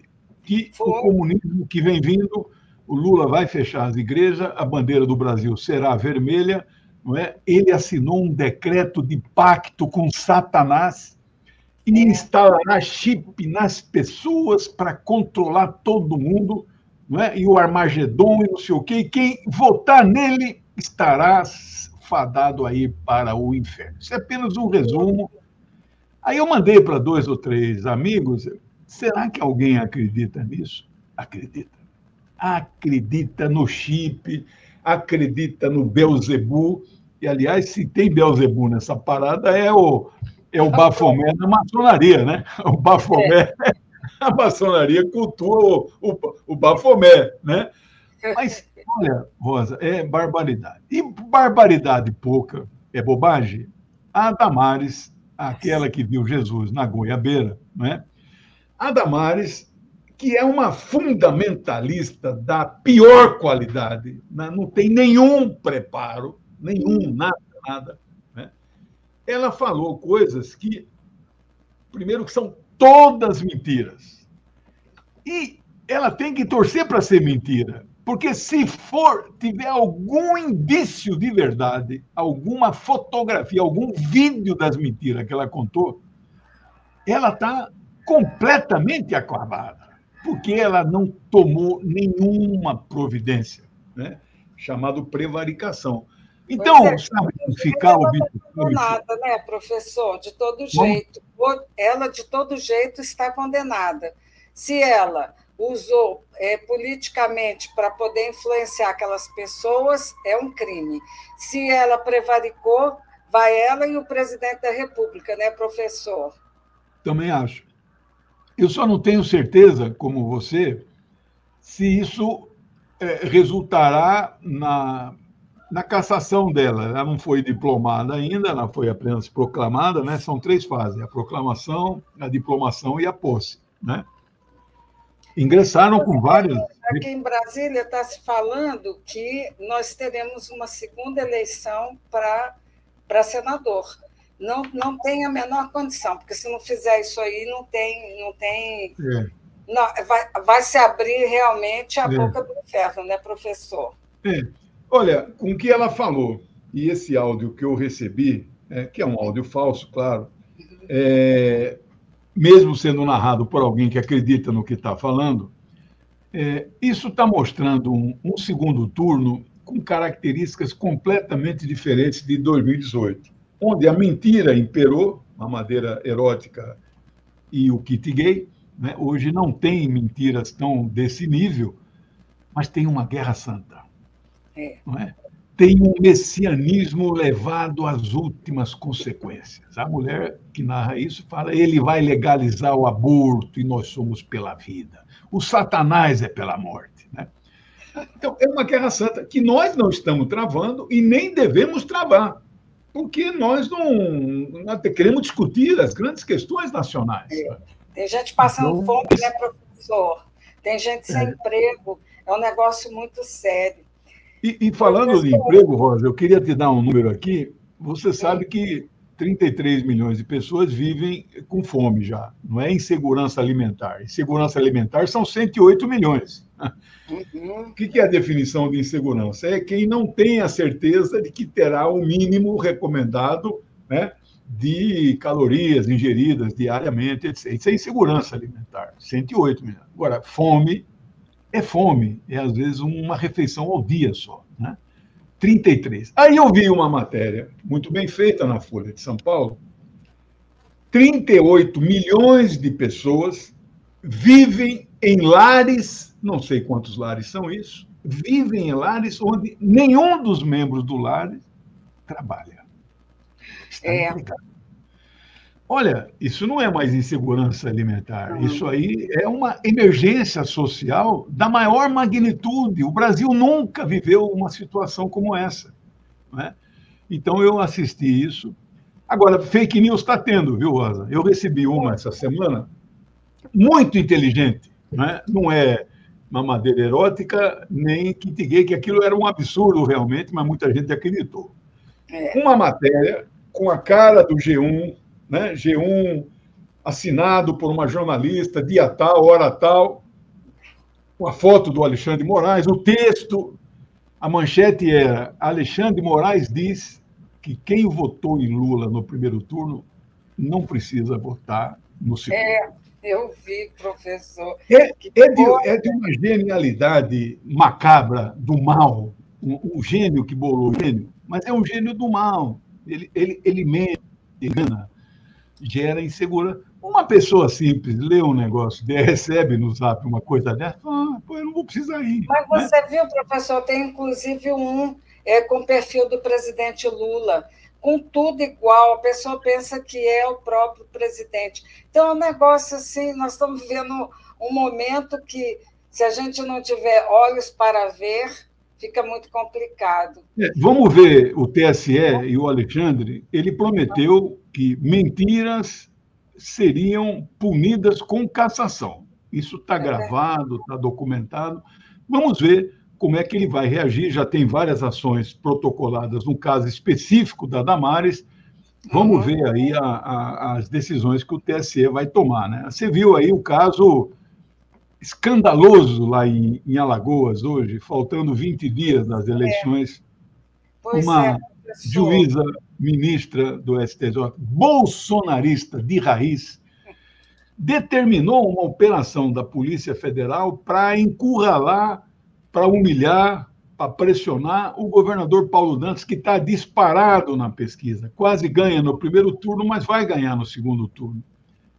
que 0.41 0.71
Foi. 0.73 0.87
o 0.87 1.01
comunismo 1.03 1.67
que 1.67 1.83
vem 1.83 2.01
vindo, 2.01 2.49
o 2.87 2.95
Lula 2.95 3.27
vai 3.27 3.45
fechar 3.45 3.85
as 3.85 3.95
igrejas, 3.95 4.49
a 4.55 4.63
bandeira 4.63 5.05
do 5.05 5.15
Brasil 5.15 5.55
será 5.57 5.95
vermelha, 5.95 6.65
não 7.03 7.17
é? 7.17 7.35
Ele 7.45 7.71
assinou 7.71 8.23
um 8.23 8.33
decreto 8.33 9.03
de 9.03 9.17
pacto 9.35 9.87
com 9.87 10.09
Satanás 10.09 11.17
e 11.85 11.91
instalará 11.91 12.79
chip 12.79 13.45
nas 13.47 13.81
pessoas 13.81 14.67
para 14.67 14.93
controlar 14.93 15.67
todo 15.67 16.17
mundo 16.17 16.65
não 17.09 17.21
é? 17.21 17.37
e 17.37 17.47
o 17.47 17.57
Armagedon 17.57 18.43
e 18.43 18.51
não 18.51 18.57
sei 18.57 18.75
o 18.75 18.83
quê, 18.83 18.95
e 18.95 19.09
quem 19.09 19.37
votar 19.47 20.05
nele 20.05 20.61
estará 20.75 21.43
fadado 22.01 22.65
aí 22.65 22.89
para 22.89 23.35
o 23.35 23.53
inferno. 23.53 23.97
Isso 23.99 24.13
é 24.13 24.17
apenas 24.17 24.55
um 24.57 24.67
resumo. 24.67 25.29
Aí 26.21 26.37
eu 26.37 26.47
mandei 26.47 26.81
para 26.81 26.99
dois 26.99 27.27
ou 27.27 27.37
três 27.37 27.85
amigos, 27.85 28.49
será 28.85 29.29
que 29.29 29.41
alguém 29.41 29.77
acredita 29.77 30.43
nisso? 30.43 30.89
Acredita. 31.15 31.76
Acredita 32.37 33.49
no 33.49 33.67
chip, 33.67 34.45
acredita 34.83 35.69
no 35.69 35.83
Belzebu, 35.85 36.83
e 37.21 37.27
aliás, 37.27 37.69
se 37.69 37.85
tem 37.85 38.13
Belzebu 38.13 38.69
nessa 38.69 38.95
parada, 38.95 39.57
é 39.57 39.71
o, 39.71 40.09
é 40.51 40.61
o 40.61 40.69
Bafomé 40.69 41.33
da 41.33 41.47
maçonaria, 41.47 42.23
né? 42.23 42.43
O 42.63 42.77
Bafomé 42.77 43.53
é. 43.65 43.71
a 44.19 44.33
maçonaria 44.33 45.09
cultua 45.09 45.57
o, 45.59 45.91
o, 46.01 46.35
o 46.47 46.55
bafomé, 46.55 47.31
né? 47.43 47.69
Mas, 48.35 48.67
olha, 48.97 49.25
Rosa, 49.39 49.77
é 49.79 50.03
barbaridade. 50.03 50.81
E 50.89 51.01
barbaridade 51.01 52.11
pouca 52.11 52.67
é 52.91 53.01
bobagem? 53.01 53.67
A 54.13 54.31
Damares, 54.31 55.13
aquela 55.37 55.89
que 55.89 56.03
viu 56.03 56.25
Jesus 56.25 56.71
na 56.71 56.85
goiabeira, 56.85 57.59
né? 57.75 58.03
A 58.77 58.91
Damares, 58.91 59.66
que 60.17 60.35
é 60.35 60.43
uma 60.43 60.71
fundamentalista 60.71 62.33
da 62.33 62.65
pior 62.65 63.37
qualidade, 63.37 64.21
né? 64.31 64.49
não 64.49 64.65
tem 64.65 64.89
nenhum 64.89 65.53
preparo, 65.53 66.39
nenhum, 66.59 67.13
nada, 67.13 67.37
nada. 67.67 67.99
Né? 68.33 68.51
Ela 69.27 69.51
falou 69.51 69.99
coisas 69.99 70.55
que, 70.55 70.87
primeiro, 71.91 72.25
que 72.25 72.31
são 72.31 72.55
todas 72.77 73.41
mentiras. 73.41 74.27
E 75.25 75.59
ela 75.87 76.09
tem 76.09 76.33
que 76.33 76.45
torcer 76.45 76.87
para 76.87 76.99
ser 76.99 77.21
mentira. 77.21 77.85
Porque 78.03 78.33
se 78.33 78.65
for, 78.65 79.35
tiver 79.37 79.67
algum 79.67 80.37
indício 80.37 81.17
de 81.17 81.29
verdade, 81.29 82.03
alguma 82.15 82.71
fotografia, 82.71 83.61
algum 83.61 83.91
vídeo 83.93 84.55
das 84.55 84.77
mentiras 84.77 85.27
que 85.27 85.33
ela 85.33 85.47
contou, 85.47 86.01
ela 87.05 87.29
está 87.29 87.69
completamente 88.05 89.13
acabada, 89.13 89.86
porque 90.27 90.53
ela 90.53 90.83
não 90.83 91.07
tomou 91.07 91.79
nenhuma 91.81 92.77
providência, 92.77 93.63
né? 93.95 94.19
chamado 94.57 95.05
prevaricação. 95.05 96.05
Então, 96.49 96.85
é, 96.85 96.97
sabe, 96.97 97.33
ficar 97.57 97.97
o 97.97 98.11
bicho. 98.11 98.25
nada, 98.71 99.15
né, 99.17 99.37
professor? 99.39 100.19
De 100.19 100.33
todo 100.33 100.67
jeito. 100.67 101.21
Ela, 101.77 102.07
de 102.07 102.25
todo 102.25 102.57
jeito, 102.57 103.01
está 103.01 103.31
condenada. 103.31 104.13
Se 104.53 104.81
ela 104.81 105.33
usou 105.57 106.25
é, 106.35 106.57
politicamente 106.57 107.73
para 107.75 107.91
poder 107.91 108.29
influenciar 108.29 108.89
aquelas 108.89 109.27
pessoas, 109.29 110.13
é 110.25 110.37
um 110.37 110.51
crime. 110.51 110.99
Se 111.37 111.69
ela 111.69 111.97
prevaricou, 111.97 112.97
vai 113.31 113.59
ela 113.61 113.85
e 113.87 113.97
o 113.97 114.05
presidente 114.05 114.61
da 114.61 114.71
República, 114.71 115.35
né, 115.35 115.51
professor? 115.51 116.33
Também 117.03 117.29
acho. 117.31 117.66
Eu 118.57 118.69
só 118.69 118.87
não 118.87 118.99
tenho 118.99 119.23
certeza, 119.23 119.91
como 119.91 120.29
você, 120.29 120.85
se 121.61 121.99
isso 121.99 122.47
é, 122.99 123.27
resultará 123.27 124.37
na 124.41 125.13
na 125.69 125.83
cassação 125.83 126.51
dela. 126.51 126.85
Ela 126.85 127.03
não 127.03 127.19
foi 127.19 127.41
diplomada 127.43 128.15
ainda, 128.15 128.49
ela 128.49 128.67
foi 128.67 128.89
apenas 128.89 129.27
proclamada, 129.27 130.03
né? 130.03 130.17
São 130.17 130.39
três 130.39 130.65
fases: 130.65 130.99
a 131.01 131.07
proclamação, 131.07 132.01
a 132.19 132.27
diplomação 132.27 132.99
e 132.99 133.05
a 133.05 133.13
posse, 133.13 133.59
né? 133.81 134.05
Ingressaram 135.35 136.03
com 136.03 136.19
vários. 136.19 136.57
Aqui 136.89 137.09
em 137.09 137.21
Brasília 137.21 137.81
está 137.81 138.03
se 138.03 138.21
falando 138.21 138.99
que 139.05 139.53
nós 139.59 139.93
teremos 139.93 140.49
uma 140.49 140.65
segunda 140.65 141.21
eleição 141.21 141.97
para 142.09 143.23
senador. 143.23 143.85
Não, 144.39 144.61
não 144.73 144.97
tem 144.99 145.25
a 145.25 145.29
menor 145.29 145.71
condição, 145.71 146.17
porque 146.17 146.33
se 146.33 146.49
não 146.51 146.59
fizer 146.59 146.99
isso 146.99 147.19
aí, 147.19 147.45
não 147.49 147.63
tem. 147.63 148.21
Não, 148.21 148.33
tem, 148.33 148.95
é. 148.99 149.27
não, 149.67 150.05
vai, 150.05 150.43
vai 150.45 150.61
se 150.61 150.77
abrir 150.77 151.25
realmente 151.25 151.99
a 151.99 152.05
é. 152.05 152.09
boca 152.09 152.43
do 152.43 152.53
inferno, 152.63 153.03
né, 153.03 153.17
professor? 153.17 153.95
É. 154.23 154.47
Olha, 154.89 155.23
com 155.37 155.51
o 155.51 155.57
que 155.57 155.71
ela 155.71 155.89
falou, 155.89 156.41
e 156.73 156.89
esse 156.89 157.17
áudio 157.17 157.53
que 157.53 157.65
eu 157.65 157.75
recebi, 157.75 158.47
é, 158.69 158.85
que 158.85 159.01
é 159.01 159.05
um 159.05 159.19
áudio 159.19 159.43
falso, 159.43 159.89
claro, 159.91 160.29
é, 160.87 161.77
mesmo 162.35 162.75
sendo 162.75 163.03
narrado 163.03 163.45
por 163.45 163.61
alguém 163.61 163.89
que 163.89 163.97
acredita 163.97 164.51
no 164.51 164.63
que 164.63 164.75
está 164.75 164.95
falando, 164.95 165.51
é, 166.31 166.67
isso 166.81 167.07
está 167.07 167.25
mostrando 167.25 167.91
um, 167.91 168.17
um, 168.23 168.37
segundo 168.37 168.87
turno 168.87 169.43
com 169.65 169.81
características 169.81 170.71
completamente 170.71 171.65
diferentes 171.65 172.25
de 172.25 172.37
2018, 172.37 173.31
onde 173.59 173.87
a 173.87 173.93
mentira 173.93 174.57
imperou, 174.57 175.23
a 175.37 175.47
madeira 175.47 176.01
erótica 176.03 176.77
e 177.51 177.71
o 177.71 177.79
kit 177.79 178.11
gay. 178.11 178.47
Né? 178.77 178.95
Hoje 178.97 179.31
não 179.31 179.51
tem 179.51 179.87
mentiras 179.87 180.51
tão 180.51 180.85
desse 180.85 181.27
nível, 181.27 181.75
mas 182.53 182.67
tem 182.67 182.87
uma 182.87 183.05
guerra 183.05 183.33
santa. 183.33 183.81
É. 184.55 184.77
É? 184.99 185.13
Tem 185.55 185.75
um 185.81 185.93
messianismo 185.99 187.11
levado 187.11 187.87
às 187.87 188.13
últimas 188.13 188.75
consequências. 188.75 189.75
A 189.75 189.87
mulher 189.87 190.39
que 190.53 190.61
narra 190.61 190.97
isso 190.97 191.25
fala: 191.27 191.53
ele 191.53 191.79
vai 191.79 191.99
legalizar 191.99 192.75
o 192.75 192.85
aborto 192.85 193.59
e 193.59 193.63
nós 193.63 193.87
somos 193.87 194.21
pela 194.21 194.53
vida. 194.53 195.03
O 195.31 195.41
Satanás 195.41 196.21
é 196.21 196.29
pela 196.29 196.57
morte. 196.57 197.09
Né? 197.11 197.27
Então, 198.15 198.37
é 198.39 198.47
uma 198.47 198.63
guerra 198.63 198.91
santa 198.91 199.25
que 199.25 199.41
nós 199.41 199.75
não 199.75 199.89
estamos 199.89 200.27
travando 200.27 200.87
e 200.91 201.01
nem 201.01 201.33
devemos 201.33 201.83
travar, 201.83 202.41
porque 202.97 203.31
nós 203.31 203.69
não, 203.69 203.93
não 203.93 204.79
queremos 204.79 205.21
discutir 205.21 205.79
as 205.79 205.93
grandes 205.93 206.23
questões 206.23 206.71
nacionais. 206.71 207.31
É. 207.31 207.57
Tem 207.93 208.07
gente 208.07 208.33
passando 208.33 208.81
então, 208.81 208.85
fome, 208.85 209.07
né, 209.19 209.29
professor? 209.37 210.25
Tem 210.63 210.79
gente 210.79 211.05
sem 211.05 211.27
é. 211.27 211.29
emprego. 211.29 211.99
É 212.25 212.33
um 212.33 212.39
negócio 212.39 212.91
muito 212.91 213.23
sério. 213.23 213.85
E, 214.43 214.57
e 214.59 214.73
falando 214.73 215.21
de 215.21 215.35
emprego, 215.35 215.75
Rosa, 215.75 216.07
eu 216.07 216.13
queria 216.13 216.41
te 216.41 216.55
dar 216.55 216.71
um 216.71 216.81
número 216.81 217.11
aqui. 217.11 217.53
Você 217.79 218.11
sabe 218.11 218.45
que 218.45 218.89
33 219.15 219.83
milhões 219.83 220.17
de 220.17 220.23
pessoas 220.23 220.73
vivem 220.73 221.27
com 221.47 221.63
fome 221.63 222.03
já, 222.03 222.33
não 222.43 222.59
é 222.59 222.71
insegurança 222.71 223.39
alimentar. 223.39 224.01
Insegurança 224.01 224.57
alimentar 224.57 225.07
são 225.07 225.23
108 225.23 225.87
milhões. 225.87 226.46
Uhum. 227.09 227.69
O 227.69 227.73
que 227.73 227.99
é 227.99 228.03
a 228.03 228.07
definição 228.07 228.69
de 228.69 228.79
insegurança? 228.79 229.47
É 229.47 229.59
quem 229.59 229.87
não 229.87 230.07
tem 230.07 230.41
a 230.41 230.47
certeza 230.47 231.21
de 231.21 231.31
que 231.31 231.45
terá 231.45 231.87
o 231.87 231.99
mínimo 231.99 232.57
recomendado 232.57 233.61
né, 233.89 234.11
de 234.47 235.17
calorias 235.17 235.87
ingeridas 235.87 236.53
diariamente, 236.53 237.27
etc. 237.27 237.53
Isso 237.53 237.69
é 237.69 237.73
insegurança 237.73 238.35
alimentar, 238.35 238.93
108 238.99 239.63
milhões. 239.63 239.83
Agora, 239.93 240.21
fome 240.21 240.85
é 241.51 241.61
fome, 241.61 242.21
é 242.27 242.37
às 242.37 242.51
vezes 242.53 242.79
uma 242.79 243.15
refeição 243.15 243.65
ao 243.65 243.81
dia 243.81 244.13
só. 244.13 244.43
Né? 244.59 244.77
33. 245.39 246.11
Aí 246.15 246.35
eu 246.35 246.51
vi 246.51 246.69
uma 246.69 246.89
matéria 246.89 247.49
muito 247.63 247.91
bem 247.91 248.07
feita 248.07 248.45
na 248.45 248.59
Folha 248.59 248.91
de 248.91 249.01
São 249.01 249.17
Paulo. 249.17 249.57
38 250.91 251.79
milhões 251.79 252.57
de 252.57 252.71
pessoas 252.71 253.53
vivem 254.01 254.87
em 255.01 255.21
lares, 255.21 256.15
não 256.21 256.41
sei 256.41 256.61
quantos 256.61 256.97
lares 256.97 257.27
são 257.27 257.49
isso, 257.51 257.87
vivem 258.03 258.69
em 258.69 258.73
lares 258.73 259.21
onde 259.21 259.57
nenhum 259.59 260.21
dos 260.23 260.41
membros 260.41 260.83
do 260.83 260.97
lar 260.97 261.31
trabalha. 262.05 262.65
Está 263.69 263.89
é. 263.89 264.15
Olha, 265.69 266.09
isso 266.19 266.47
não 266.47 266.61
é 266.61 266.71
mais 266.71 266.93
insegurança 266.93 267.67
alimentar, 267.67 268.41
isso 268.41 268.65
aí 268.67 269.09
é 269.11 269.27
uma 269.27 269.59
emergência 269.65 270.45
social 270.45 271.27
da 271.29 271.49
maior 271.49 271.89
magnitude. 271.89 272.85
O 272.85 272.91
Brasil 272.91 273.27
nunca 273.29 273.85
viveu 273.85 274.27
uma 274.27 274.49
situação 274.49 275.09
como 275.09 275.35
essa. 275.35 275.73
Né? 276.31 276.55
Então, 277.09 277.43
eu 277.43 277.59
assisti 277.59 278.23
isso. 278.23 278.55
Agora, 279.09 279.41
fake 279.41 279.81
news 279.81 279.99
está 279.99 280.17
tendo, 280.17 280.57
viu, 280.57 280.71
Rosa? 280.71 281.05
Eu 281.11 281.21
recebi 281.21 281.67
uma 281.67 281.93
essa 281.93 282.13
semana, 282.13 282.69
muito 283.53 283.97
inteligente. 283.97 284.71
Né? 284.89 285.21
Não 285.27 285.51
é 285.51 285.85
mamadeira 286.29 286.81
erótica, 286.81 287.65
nem 287.69 288.13
kit 288.13 288.45
gay, 288.45 288.63
que 288.63 288.75
aquilo 288.75 289.03
era 289.03 289.15
um 289.15 289.25
absurdo 289.25 289.83
realmente, 289.83 290.33
mas 290.33 290.45
muita 290.45 290.73
gente 290.73 290.91
acreditou. 290.91 291.51
É. 292.11 292.39
Uma 292.39 292.55
matéria 292.55 293.25
com 293.51 293.69
a 293.69 293.77
cara 293.77 294.23
do 294.23 294.35
G1 294.35 294.95
né? 295.29 295.53
G1 295.53 296.25
assinado 296.83 297.57
por 297.57 297.71
uma 297.71 297.87
jornalista, 297.87 298.63
dia 298.63 298.89
tal, 298.89 299.25
hora 299.25 299.51
tal, 299.51 300.03
com 301.17 301.27
a 301.27 301.33
foto 301.33 301.71
do 301.71 301.83
Alexandre 301.83 302.23
Moraes, 302.23 302.65
o 302.67 302.77
texto, 302.77 303.57
a 304.19 304.29
manchete 304.29 304.89
era: 304.89 305.35
Alexandre 305.39 306.01
Moraes 306.01 306.47
diz 306.47 307.01
que 307.41 307.55
quem 307.55 307.87
votou 307.87 308.39
em 308.39 308.55
Lula 308.55 308.89
no 308.89 309.03
primeiro 309.03 309.41
turno 309.41 309.83
não 310.37 310.61
precisa 310.61 311.17
votar 311.17 311.77
no 311.99 312.15
segundo. 312.15 312.39
É, 312.39 312.69
eu 313.03 313.33
vi, 313.45 313.71
professor. 313.77 314.57
É, 314.69 314.89
é, 315.15 315.29
de, 315.29 315.43
é 315.65 315.77
de, 315.77 315.89
uma 315.89 316.11
genialidade 316.13 317.39
macabra 317.43 318.33
do 318.37 318.61
mal, 318.61 319.13
um, 319.41 319.59
um, 319.75 319.83
gênio 319.83 320.25
que 320.25 320.35
bolou 320.35 320.71
o 320.71 320.73
gênio, 320.73 321.13
mas 321.27 321.45
é 321.45 321.53
um 321.53 321.65
gênio 321.65 321.93
do 321.93 322.09
mal. 322.09 322.59
Ele, 322.85 323.09
ele, 323.13 323.41
ele 323.43 323.65
mente, 323.65 324.01
ele 324.41 324.51
engana, 324.51 324.89
gera 325.61 326.01
insegurança. 326.01 326.61
Uma 326.81 327.05
pessoa 327.05 327.49
simples 327.49 327.97
lê 327.99 328.21
um 328.21 328.33
negócio, 328.33 328.85
recebe 328.85 329.57
no 329.57 329.73
zap 329.73 330.05
uma 330.05 330.21
coisa 330.21 330.55
dessa, 330.55 330.77
ah, 330.85 331.19
pô, 331.25 331.37
eu 331.37 331.45
não 331.45 331.53
vou 331.53 331.65
precisar 331.65 332.01
ir. 332.01 332.25
Mas 332.27 332.47
né? 332.47 332.67
você 332.67 332.87
viu, 332.87 333.07
professor, 333.07 333.61
tem 333.63 333.89
inclusive 333.89 334.51
um 334.53 334.95
é, 335.25 335.41
com 335.41 335.59
o 335.59 335.65
perfil 335.65 336.07
do 336.07 336.19
presidente 336.19 336.87
Lula, 336.87 337.45
com 337.87 337.99
tudo 337.99 338.43
igual, 338.43 338.95
a 338.95 338.97
pessoa 338.97 339.39
pensa 339.39 339.79
que 339.79 339.97
é 339.97 340.27
o 340.27 340.35
próprio 340.35 340.83
presidente. 340.91 341.63
Então, 341.89 342.09
é 342.09 342.11
um 342.11 342.19
negócio 342.19 342.75
assim, 342.75 343.13
nós 343.15 343.31
estamos 343.31 343.61
vivendo 343.61 344.09
um 344.41 344.53
momento 344.53 345.17
que, 345.25 345.61
se 345.89 346.03
a 346.03 346.09
gente 346.09 346.41
não 346.41 346.61
tiver 346.61 347.07
olhos 347.09 347.49
para 347.49 347.87
ver, 347.91 348.29
fica 348.77 349.01
muito 349.01 349.31
complicado. 349.31 350.19
É, 350.37 350.49
vamos 350.57 350.93
ver 350.93 351.31
o 351.37 351.47
TSE 351.47 351.93
e 352.25 352.37
o 352.37 352.49
Alexandre, 352.49 353.25
ele 353.31 353.53
prometeu 353.53 354.37
que 354.51 354.75
mentiras 354.81 355.89
seriam 356.37 357.25
punidas 357.39 358.01
com 358.01 358.27
cassação. 358.27 359.07
Isso 359.31 359.55
está 359.55 359.75
é 359.75 359.79
gravado, 359.79 360.57
está 360.57 360.75
documentado. 360.75 361.63
Vamos 362.09 362.37
ver 362.37 362.76
como 362.97 363.17
é 363.17 363.23
que 363.23 363.35
ele 363.35 363.47
vai 363.47 363.67
reagir. 363.67 364.11
Já 364.11 364.25
tem 364.25 364.45
várias 364.45 364.83
ações 364.83 365.33
protocoladas 365.33 366.25
no 366.25 366.37
caso 366.37 366.67
específico 366.67 367.47
da 367.47 367.63
Damares. 367.63 368.25
Vamos 368.91 369.17
uhum. 369.17 369.21
ver 369.23 369.45
aí 369.49 369.73
a, 369.73 369.79
a, 369.79 370.57
as 370.57 370.69
decisões 370.69 371.23
que 371.23 371.35
o 371.35 371.39
TSE 371.39 371.87
vai 371.87 372.07
tomar. 372.07 372.49
Né? 372.49 372.63
Você 372.69 372.89
viu 372.89 373.15
aí 373.15 373.31
o 373.31 373.39
caso 373.39 374.11
escandaloso 375.01 376.05
lá 376.05 376.27
em, 376.27 376.61
em 376.65 376.77
Alagoas 376.77 377.43
hoje, 377.43 377.79
faltando 377.79 378.33
20 378.33 378.69
dias 378.69 379.07
das 379.07 379.27
eleições. 379.27 380.01
É. 380.93 380.97
Uma 380.97 381.31
é, 381.31 381.37
juíza 381.83 382.41
ministra 382.79 383.57
do 383.57 383.85
STJ, 383.85 384.33
bolsonarista 384.37 385.81
de 385.81 385.99
raiz, 385.99 386.61
determinou 387.57 388.49
uma 388.49 388.61
operação 388.61 389.31
da 389.31 389.43
Polícia 389.43 389.95
Federal 389.95 390.57
para 390.57 390.97
encurralar, 390.97 392.07
para 392.57 392.65
humilhar, 392.65 393.47
para 393.77 393.91
pressionar 393.91 394.73
o 394.79 394.89
governador 394.89 395.47
Paulo 395.47 395.77
Dantas, 395.77 396.03
que 396.03 396.15
está 396.15 396.39
disparado 396.39 397.37
na 397.37 397.51
pesquisa. 397.51 398.11
Quase 398.15 398.47
ganha 398.47 398.81
no 398.81 398.97
primeiro 398.97 399.31
turno, 399.31 399.63
mas 399.63 399.85
vai 399.85 400.07
ganhar 400.07 400.35
no 400.35 400.43
segundo 400.43 400.87
turno. 400.87 401.23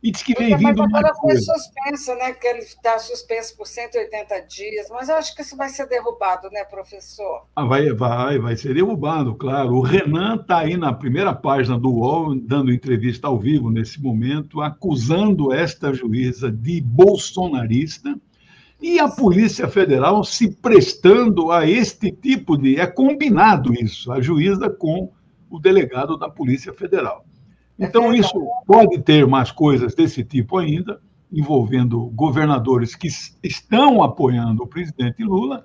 E 0.01 0.13
diz 0.13 0.23
que 0.23 0.33
vem 0.35 0.57
vindo 0.57 0.79
mas 0.79 0.89
agora 0.89 1.13
foi 1.17 1.37
suspenso, 1.37 2.15
né? 2.15 2.33
Que 2.33 2.47
ele 2.47 2.61
está 2.61 2.97
suspenso 3.01 3.57
por 3.57 3.67
180 3.67 4.41
dias, 4.43 4.87
mas 4.91 5.09
eu 5.09 5.17
acho 5.17 5.35
que 5.35 5.43
isso 5.43 5.57
vai 5.57 5.69
ser 5.69 5.89
derrubado, 5.89 6.49
né, 6.51 6.63
professor? 6.63 7.49
Ah, 7.57 7.65
vai, 7.65 7.93
vai, 7.93 8.39
vai 8.39 8.57
ser 8.57 8.75
derrubado, 8.75 9.35
claro. 9.35 9.75
O 9.75 9.81
Renan 9.81 10.37
está 10.37 10.59
aí 10.59 10.77
na 10.77 10.93
primeira 10.93 11.35
página 11.35 11.77
do 11.77 11.91
UOL, 11.91 12.37
dando 12.37 12.73
entrevista 12.73 13.27
ao 13.27 13.37
vivo 13.37 13.69
nesse 13.69 14.01
momento, 14.01 14.61
acusando 14.61 15.53
esta 15.53 15.93
juíza 15.93 16.53
de 16.53 16.81
bolsonarista 16.81 18.17
E 18.81 19.01
a 19.01 19.09
Polícia 19.09 19.67
Federal 19.67 20.23
se 20.23 20.55
prestando 20.57 21.51
a 21.51 21.69
este 21.69 22.13
tipo 22.13 22.57
de. 22.57 22.79
É 22.79 22.87
combinado 22.87 23.75
isso, 23.75 24.13
a 24.13 24.21
juíza 24.21 24.71
com 24.71 25.13
o 25.51 25.59
delegado 25.59 26.17
da 26.17 26.29
Polícia 26.29 26.73
Federal. 26.73 27.25
Então, 27.79 28.13
isso 28.13 28.33
pode 28.67 29.01
ter 29.03 29.27
mais 29.27 29.51
coisas 29.51 29.95
desse 29.95 30.25
tipo 30.25 30.59
ainda, 30.59 31.01
envolvendo 31.33 32.07
governadores 32.11 32.95
que 32.95 33.09
estão 33.43 34.03
apoiando 34.03 34.65
o 34.65 34.67
presidente 34.67 35.23
Lula. 35.23 35.65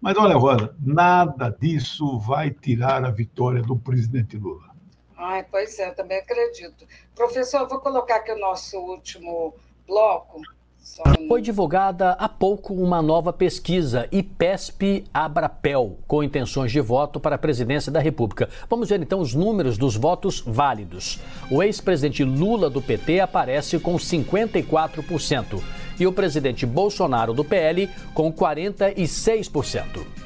Mas 0.00 0.16
olha, 0.16 0.36
Rosa, 0.36 0.74
nada 0.80 1.48
disso 1.48 2.18
vai 2.18 2.50
tirar 2.50 3.04
a 3.04 3.10
vitória 3.10 3.62
do 3.62 3.76
presidente 3.76 4.36
Lula. 4.36 4.74
Ai, 5.16 5.44
pois 5.50 5.78
é, 5.78 5.88
eu 5.88 5.94
também 5.94 6.18
acredito. 6.18 6.86
Professor, 7.14 7.62
eu 7.62 7.68
vou 7.68 7.78
colocar 7.78 8.16
aqui 8.16 8.32
o 8.32 8.38
nosso 8.38 8.76
último 8.78 9.54
bloco. 9.86 10.40
Foi 11.26 11.40
divulgada 11.40 12.10
há 12.12 12.28
pouco 12.28 12.74
uma 12.74 13.00
nova 13.00 13.32
pesquisa, 13.32 14.06
IPESP 14.12 15.04
Abrapel, 15.14 15.98
com 16.06 16.22
intenções 16.22 16.70
de 16.70 16.80
voto 16.80 17.18
para 17.18 17.36
a 17.36 17.38
presidência 17.38 17.90
da 17.90 18.00
República. 18.00 18.50
Vamos 18.68 18.90
ver 18.90 19.00
então 19.00 19.20
os 19.20 19.34
números 19.34 19.78
dos 19.78 19.96
votos 19.96 20.42
válidos. 20.46 21.18
O 21.50 21.62
ex-presidente 21.62 22.22
Lula 22.22 22.68
do 22.68 22.82
PT 22.82 23.20
aparece 23.20 23.78
com 23.78 23.96
54% 23.96 25.62
e 25.98 26.06
o 26.06 26.12
presidente 26.12 26.66
Bolsonaro 26.66 27.32
do 27.32 27.44
PL 27.44 27.88
com 28.12 28.30
46% 28.30 30.23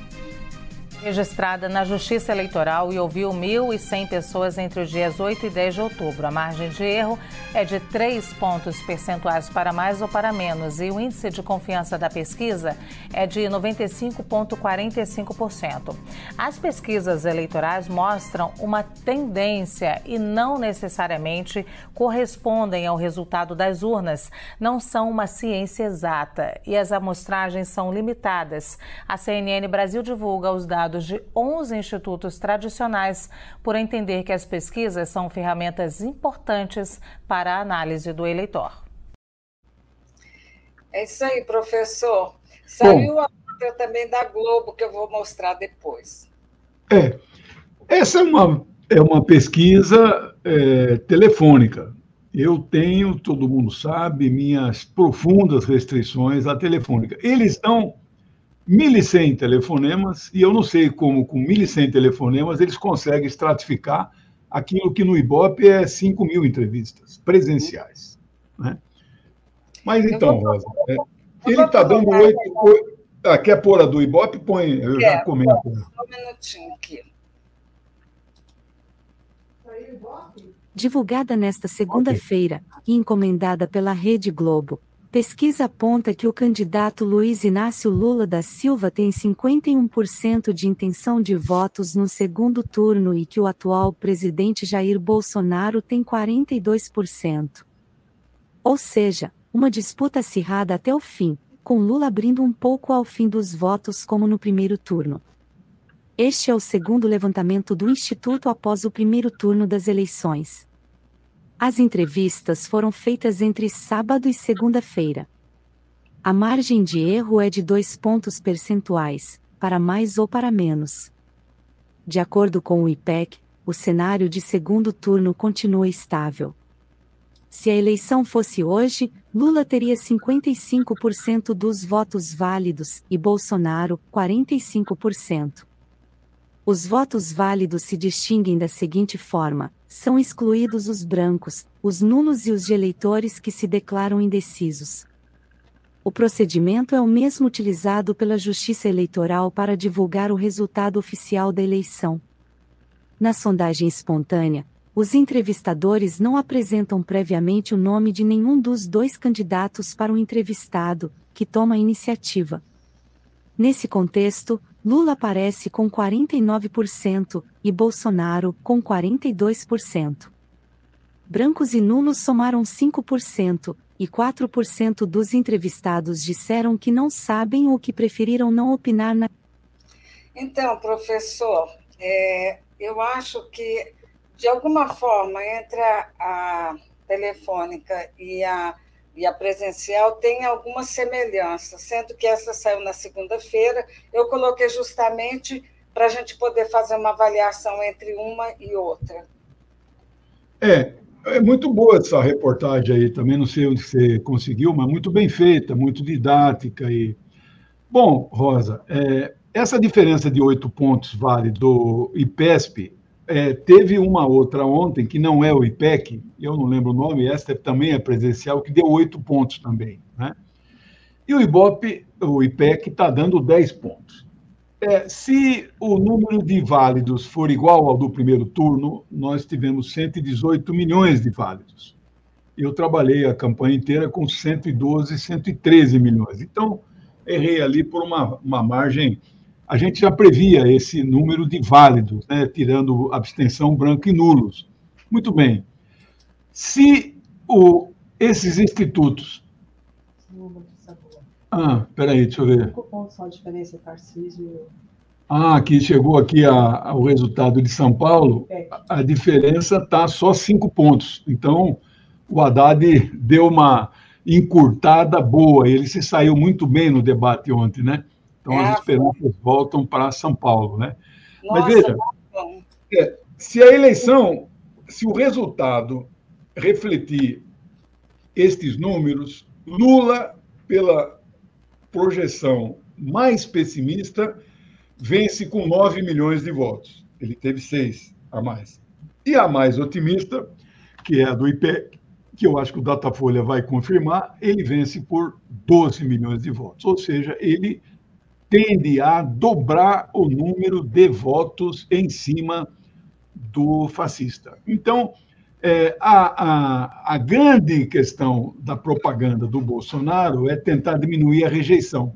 registrada 1.03 1.69
na 1.69 1.85
Justiça 1.85 2.33
Eleitoral 2.33 2.91
e 2.93 2.99
ouviu 2.99 3.31
1.100 3.31 4.09
pessoas 4.09 4.59
entre 4.59 4.81
os 4.81 4.91
dias 4.91 5.21
8 5.21 5.47
e 5.47 5.51
10 5.51 5.75
de 5.75 5.81
outubro. 5.81 6.27
A 6.27 6.31
margem 6.31 6.71
de 6.71 6.83
erro 6.83 7.17
é 7.55 7.65
de 7.65 7.79
3 7.79 8.33
pontos 8.35 8.83
percentuais 8.83 9.49
para 9.49 9.73
mais 9.73 10.03
ou 10.03 10.09
para 10.09 10.33
menos 10.33 10.81
e 10.81 10.91
o 10.91 10.99
índice 10.99 11.31
de 11.31 11.41
confiança 11.43 11.97
da 11.97 12.11
pesquisa 12.11 12.77
é 13.13 13.25
de 13.27 13.43
95,45%. 13.43 15.95
As 16.37 16.59
pesquisas 16.59 17.25
eleitorais 17.25 17.87
mostram 17.89 18.51
uma 18.59 18.83
tendência 18.83 20.03
e 20.05 20.19
não 20.19 20.59
necessariamente 20.59 21.65
correspondem 21.95 22.85
ao 22.87 22.97
resultado 22.97 23.55
das 23.55 23.85
urnas. 23.85 24.33
Não 24.59 24.81
são 24.81 25.09
uma 25.09 25.29
ciência 25.29 25.85
exata 25.85 26.61
e 26.67 26.77
as 26.77 26.91
amostragens 26.91 27.69
são 27.69 27.93
limitadas. 27.93 28.77
A 29.07 29.17
CNN 29.17 29.69
Brasil 29.69 30.03
divulga 30.03 30.51
os 30.51 30.67
dados 30.67 30.88
dados 30.89 31.07
de 31.07 31.23
11 31.37 31.77
institutos 31.77 32.39
tradicionais 32.39 33.29
por 33.63 33.77
entender 33.77 34.23
que 34.23 34.33
as 34.33 34.47
pesquisas 34.47 35.11
são 35.11 35.29
ferramentas 35.29 36.01
importantes 36.01 36.99
para 37.29 37.57
a 37.57 37.61
análise 37.61 38.11
do 38.13 38.27
eleitor. 38.27 38.85
É 40.91 41.05
isso 41.05 41.23
aí, 41.23 41.45
professor. 41.45 42.35
Saiu 42.67 43.15
Bom, 43.15 43.21
a 43.21 43.29
outra 43.53 43.73
também 43.75 44.09
da 44.09 44.25
Globo, 44.25 44.73
que 44.73 44.83
eu 44.83 44.91
vou 44.91 45.11
mostrar 45.11 45.55
depois. 45.55 46.27
É. 46.91 47.19
Essa 47.87 48.21
é 48.21 48.23
uma, 48.23 48.67
é 48.89 49.01
uma 49.01 49.23
pesquisa 49.23 50.35
é, 50.43 50.97
telefônica. 50.97 51.95
Eu 52.33 52.59
tenho, 52.59 53.19
todo 53.19 53.49
mundo 53.49 53.71
sabe, 53.71 54.31
minhas 54.31 54.85
profundas 54.85 55.65
restrições 55.65 56.47
à 56.47 56.57
telefônica. 56.57 57.19
Eles 57.23 57.53
estão 57.53 57.95
1.100 58.69 59.39
telefonemas, 59.39 60.31
e 60.35 60.43
eu 60.43 60.53
não 60.53 60.63
sei 60.63 60.91
como, 60.91 61.25
com 61.25 61.43
1.100 61.43 61.91
telefonemas, 61.91 62.61
eles 62.61 62.77
conseguem 62.77 63.27
estratificar 63.27 64.11
aquilo 64.51 64.93
que 64.93 65.05
no 65.05 65.17
Ibope 65.17 65.67
é 65.67 65.87
5 65.87 66.25
mil 66.25 66.45
entrevistas 66.45 67.19
presenciais. 67.25 68.19
Né? 68.59 68.79
Mas 69.85 70.05
então, 70.05 70.39
Rosa, 70.39 70.67
é, 70.89 70.97
ele 71.47 71.63
está 71.63 71.83
dando 71.83 72.11
oito. 72.11 72.39
Ah, 73.25 73.39
quer 73.39 73.61
pôr 73.61 73.81
a 73.81 73.87
do 73.87 74.03
Ibope? 74.03 74.39
Põe, 74.39 74.81
eu 74.83 75.01
já 75.01 75.25
comento. 75.25 75.67
Um 75.67 75.75
minutinho 76.09 76.75
aqui. 76.75 77.03
Divulgada 80.75 81.37
nesta 81.37 81.67
segunda-feira 81.67 82.63
e 82.87 82.95
encomendada 82.95 83.67
pela 83.67 83.93
Rede 83.93 84.31
Globo, 84.31 84.81
Pesquisa 85.11 85.65
aponta 85.65 86.13
que 86.13 86.29
o 86.29 86.33
candidato 86.35 87.03
Luiz 87.03 87.43
Inácio 87.43 87.91
Lula 87.91 88.27
da 88.27 88.43
Silva 88.43 88.91
tem 88.91 89.09
51% 89.09 90.53
de 90.53 90.69
intenção 90.69 91.19
de 91.19 91.35
votos 91.35 91.95
no 91.95 92.07
segundo 92.07 92.63
turno 92.63 93.17
e 93.17 93.25
que 93.25 93.41
o 93.41 93.47
atual 93.47 93.91
presidente 93.91 94.67
Jair 94.67 95.01
Bolsonaro 95.01 95.81
tem 95.81 96.05
42%. 96.05 97.65
Ou 98.63 98.77
seja, 98.77 99.33
uma 99.51 99.71
disputa 99.71 100.21
acirrada 100.21 100.75
até 100.75 100.95
o 100.95 101.01
fim, 101.01 101.39
com 101.65 101.79
Lula 101.79 102.07
abrindo 102.07 102.43
um 102.43 102.53
pouco 102.53 102.93
ao 102.93 103.03
fim 103.03 103.31
dos 103.31 103.55
votos 103.55 104.05
como 104.05 104.27
no 104.27 104.39
primeiro 104.39 104.77
turno. 104.77 105.23
Este 106.19 106.51
é 106.51 106.55
o 106.55 106.61
segundo 106.61 107.09
levantamento 107.09 107.75
do 107.75 107.89
Instituto 107.89 108.51
após 108.51 108.85
o 108.85 108.91
primeiro 108.91 109.31
turno 109.31 109.67
das 109.67 109.89
eleições. 109.89 110.68
As 111.61 111.81
entrevistas 111.81 112.69
foram 112.69 112.93
feitas 112.93 113.43
entre 113.43 113.69
sábado 113.69 114.29
e 114.29 114.33
segunda-feira. 114.33 115.29
A 116.23 116.33
margem 116.33 116.85
de 116.85 117.01
erro 117.01 117.41
é 117.41 117.51
de 117.51 117.61
dois 117.65 117.97
pontos 117.97 118.39
percentuais, 118.39 119.41
para 119.59 119.77
mais 119.77 120.19
ou 120.19 120.29
para 120.29 120.53
menos. 120.53 121.11
De 122.07 122.21
acordo 122.21 122.63
com 122.63 122.85
o 122.85 122.89
IPEC, 122.89 123.39
o 123.67 123.75
cenário 123.75 124.29
de 124.29 124.41
segundo 124.41 124.93
turno 124.93 125.35
continua 125.35 125.89
estável. 125.89 126.55
Se 127.51 127.71
a 127.71 127.75
eleição 127.75 128.25
fosse 128.25 128.63
hoje, 128.63 129.13
Lula 129.35 129.65
teria 129.65 129.97
55% 129.97 131.53
dos 131.55 131.85
votos 131.85 132.33
válidos 132.33 133.03
e 133.11 133.19
Bolsonaro 133.19 133.99
45%. 134.13 135.67
Os 136.65 136.87
votos 136.87 137.33
válidos 137.33 137.83
se 137.83 137.97
distinguem 137.97 138.57
da 138.57 138.69
seguinte 138.69 139.19
forma: 139.19 139.73
são 139.89 140.19
excluídos 140.19 140.87
os 140.87 141.03
brancos, 141.03 141.67
os 141.83 142.03
nulos 142.03 142.47
e 142.47 142.53
os 142.53 142.67
de 142.67 142.75
eleitores 142.75 143.39
que 143.41 143.51
se 143.51 143.67
declaram 143.67 144.21
indecisos. 144.21 145.07
O 146.05 146.13
procedimento 146.13 146.95
é 146.95 147.01
o 147.01 147.07
mesmo 147.07 147.47
utilizado 147.47 148.15
pela 148.15 148.39
Justiça 148.39 148.89
Eleitoral 148.89 149.51
para 149.51 149.77
divulgar 149.77 150.31
o 150.31 150.37
resultado 150.37 150.99
oficial 150.99 151.51
da 151.51 151.63
eleição. 151.63 152.21
Na 153.19 153.33
sondagem 153.33 153.89
espontânea, 153.89 154.65
os 154.95 155.15
entrevistadores 155.15 156.21
não 156.21 156.37
apresentam 156.37 157.03
previamente 157.03 157.75
o 157.75 157.79
nome 157.79 158.13
de 158.13 158.25
nenhum 158.25 158.61
dos 158.61 158.87
dois 158.87 159.17
candidatos 159.17 159.95
para 159.95 160.13
o 160.13 160.19
entrevistado, 160.19 161.11
que 161.33 161.47
toma 161.47 161.77
a 161.77 161.79
iniciativa. 161.79 162.63
Nesse 163.57 163.89
contexto, 163.89 164.61
Lula 164.85 165.13
aparece 165.13 165.69
com 165.69 165.91
49% 165.91 167.43
e 167.63 167.73
Bolsonaro 167.73 168.55
com 168.63 168.83
42%. 168.83 170.31
Brancos 171.27 171.75
e 171.75 171.81
nulos 171.81 172.19
somaram 172.19 172.63
5%, 172.63 173.77
e 173.99 174.07
4% 174.07 175.05
dos 175.05 175.35
entrevistados 175.35 176.23
disseram 176.23 176.79
que 176.79 176.93
não 176.93 177.11
sabem 177.11 177.69
ou 177.69 177.79
que 177.79 177.93
preferiram 177.93 178.51
não 178.51 178.73
opinar 178.73 179.15
na. 179.15 179.29
Então, 180.35 180.79
professor, 180.79 181.69
é, 181.99 182.61
eu 182.79 183.01
acho 183.01 183.45
que, 183.51 183.93
de 184.37 184.47
alguma 184.47 184.95
forma, 184.95 185.45
entre 185.45 185.81
a, 185.81 186.09
a 186.21 186.77
telefônica 187.09 188.11
e 188.17 188.45
a 188.45 188.75
e 189.19 189.27
a 189.27 189.33
presencial 189.33 190.13
tem 190.13 190.45
alguma 190.45 190.85
semelhança, 190.85 191.77
sendo 191.77 192.15
que 192.15 192.25
essa 192.25 192.55
saiu 192.55 192.81
na 192.85 192.93
segunda-feira. 192.93 193.85
Eu 194.13 194.29
coloquei 194.29 194.69
justamente 194.69 195.65
para 195.93 196.07
a 196.07 196.09
gente 196.09 196.39
poder 196.39 196.71
fazer 196.71 196.95
uma 196.95 197.11
avaliação 197.11 197.83
entre 197.83 198.15
uma 198.15 198.55
e 198.61 198.77
outra. 198.77 199.27
É, 200.61 200.93
é 201.27 201.41
muito 201.41 201.75
boa 201.75 201.97
essa 201.97 202.23
reportagem 202.23 202.95
aí, 202.95 203.11
também 203.11 203.37
não 203.37 203.45
sei 203.45 203.67
onde 203.67 203.83
você 203.83 204.21
conseguiu, 204.21 204.73
mas 204.73 204.87
muito 204.87 205.11
bem 205.11 205.29
feita, 205.29 205.75
muito 205.75 206.05
didática. 206.05 206.85
e 206.85 207.17
Bom, 207.91 208.29
Rosa, 208.33 208.85
é, 208.89 209.35
essa 209.53 209.81
diferença 209.81 210.31
de 210.31 210.41
oito 210.41 210.71
pontos 210.71 211.13
vale 211.13 211.51
do 211.51 212.13
IPESP 212.15 212.97
é, 213.29 213.53
teve 213.53 213.99
uma 213.99 214.27
outra 214.27 214.65
ontem, 214.65 215.07
que 215.07 215.19
não 215.19 215.45
é 215.45 215.53
o 215.53 215.63
IPEC, 215.63 216.23
eu 216.41 216.57
não 216.57 216.65
lembro 216.65 216.91
o 216.91 216.95
nome, 216.95 217.29
essa 217.29 217.55
também 217.55 217.93
é 217.93 217.99
presencial, 217.99 218.63
que 218.63 218.73
deu 218.73 218.87
oito 218.87 219.21
pontos 219.21 219.59
também. 219.59 220.01
Né? 220.17 220.35
E 221.29 221.35
o 221.35 221.41
IBOP, 221.41 222.07
o 222.23 222.43
IPEC, 222.43 222.89
está 222.89 223.11
dando 223.11 223.39
10 223.39 223.73
pontos. 223.73 224.27
É, 224.81 225.09
se 225.09 225.69
o 225.79 225.99
número 225.99 226.43
de 226.43 226.63
válidos 226.63 227.27
for 227.27 227.51
igual 227.51 227.89
ao 227.89 227.99
do 227.99 228.09
primeiro 228.09 228.47
turno, 228.47 229.05
nós 229.11 229.45
tivemos 229.45 229.93
118 229.93 230.73
milhões 230.73 231.21
de 231.21 231.29
válidos. 231.29 231.95
Eu 232.57 232.73
trabalhei 232.73 233.27
a 233.27 233.35
campanha 233.35 233.77
inteira 233.77 234.09
com 234.09 234.27
112, 234.27 235.19
113 235.19 235.99
milhões. 235.99 236.41
Então, 236.41 236.81
errei 237.27 237.61
ali 237.61 237.85
por 237.85 238.03
uma, 238.03 238.37
uma 238.37 238.63
margem 238.63 239.21
a 239.69 239.77
gente 239.77 240.01
já 240.01 240.11
previa 240.11 240.67
esse 240.67 241.03
número 241.03 241.47
de 241.47 241.61
válidos, 241.61 242.27
né, 242.27 242.47
tirando 242.47 243.13
abstenção 243.13 243.75
branca 243.77 244.09
e 244.09 244.13
nulos. 244.13 244.69
Muito 245.11 245.31
bem. 245.31 245.65
Se 246.53 247.15
o, 247.47 247.89
esses 248.19 248.59
institutos 248.59 249.43
Ah, 251.51 251.87
peraí, 251.95 252.27
deixa 252.27 252.43
eu 252.43 252.47
ver. 252.47 252.73
Ah, 255.29 255.57
aqui 255.57 255.81
chegou 255.81 256.17
aqui 256.17 256.45
a, 256.45 256.53
a, 256.53 256.95
o 256.95 257.05
resultado 257.05 257.61
de 257.61 257.69
São 257.69 257.93
Paulo. 257.93 258.47
É. 258.51 258.69
A, 258.71 258.99
a 258.99 259.03
diferença 259.03 259.77
está 259.77 260.07
só 260.09 260.33
cinco 260.33 260.71
pontos. 260.71 261.23
Então, 261.27 261.79
o 262.29 262.41
Haddad 262.41 263.11
deu 263.15 263.49
uma 263.49 263.91
encurtada 264.27 265.21
boa. 265.21 265.69
Ele 265.69 265.87
se 265.87 266.03
saiu 266.03 266.37
muito 266.37 266.67
bem 266.67 266.91
no 266.91 267.03
debate 267.03 267.51
ontem, 267.51 267.83
né? 267.83 268.05
Então, 268.49 268.61
é. 268.61 268.71
as 268.71 268.79
esperanças 268.79 269.37
voltam 269.43 269.85
para 269.85 270.11
São 270.11 270.35
Paulo, 270.35 270.79
né? 270.79 270.97
Nossa, 271.45 271.61
Mas 271.61 271.75
veja, 271.75 271.97
é, 272.95 273.19
se 273.37 273.63
a 273.63 273.73
eleição, 273.73 274.49
se 274.89 275.07
o 275.07 275.13
resultado 275.13 276.09
refletir 276.57 277.45
estes 278.35 278.79
números, 278.79 279.47
Lula, 279.67 280.35
pela 280.67 281.21
projeção 281.93 282.79
mais 282.97 283.45
pessimista, 283.45 284.39
vence 284.97 285.47
com 285.47 285.67
9 285.67 286.03
milhões 286.03 286.43
de 286.43 286.51
votos. 286.51 287.05
Ele 287.21 287.35
teve 287.35 287.61
seis 287.61 288.15
a 288.33 288.41
mais. 288.41 288.81
E 289.27 289.35
a 289.35 289.47
mais 289.47 289.79
otimista, 289.79 290.49
que 291.05 291.21
é 291.21 291.25
a 291.25 291.35
do 291.35 291.47
IPEC, 291.47 291.99
que 292.35 292.47
eu 292.47 292.59
acho 292.59 292.73
que 292.73 292.79
o 292.79 292.83
Datafolha 292.83 293.43
vai 293.43 293.63
confirmar, 293.63 294.37
ele 294.41 294.63
vence 294.63 295.01
por 295.01 295.39
12 295.49 296.05
milhões 296.05 296.43
de 296.43 296.51
votos. 296.51 296.85
Ou 296.85 296.97
seja, 296.97 297.37
ele 297.41 297.83
tende 298.49 299.01
a 299.01 299.23
dobrar 299.23 300.11
o 300.15 300.29
número 300.29 300.83
de 300.83 301.09
votos 301.09 301.87
em 301.91 302.09
cima 302.09 302.69
do 303.35 303.89
fascista. 303.89 304.59
Então, 304.67 305.13
é, 305.63 305.97
a, 306.01 306.45
a, 306.45 307.15
a 307.15 307.19
grande 307.19 307.87
questão 307.87 308.55
da 308.61 308.77
propaganda 308.77 309.47
do 309.47 309.61
Bolsonaro 309.61 310.49
é 310.49 310.57
tentar 310.57 310.99
diminuir 310.99 311.45
a 311.45 311.49
rejeição. 311.49 312.15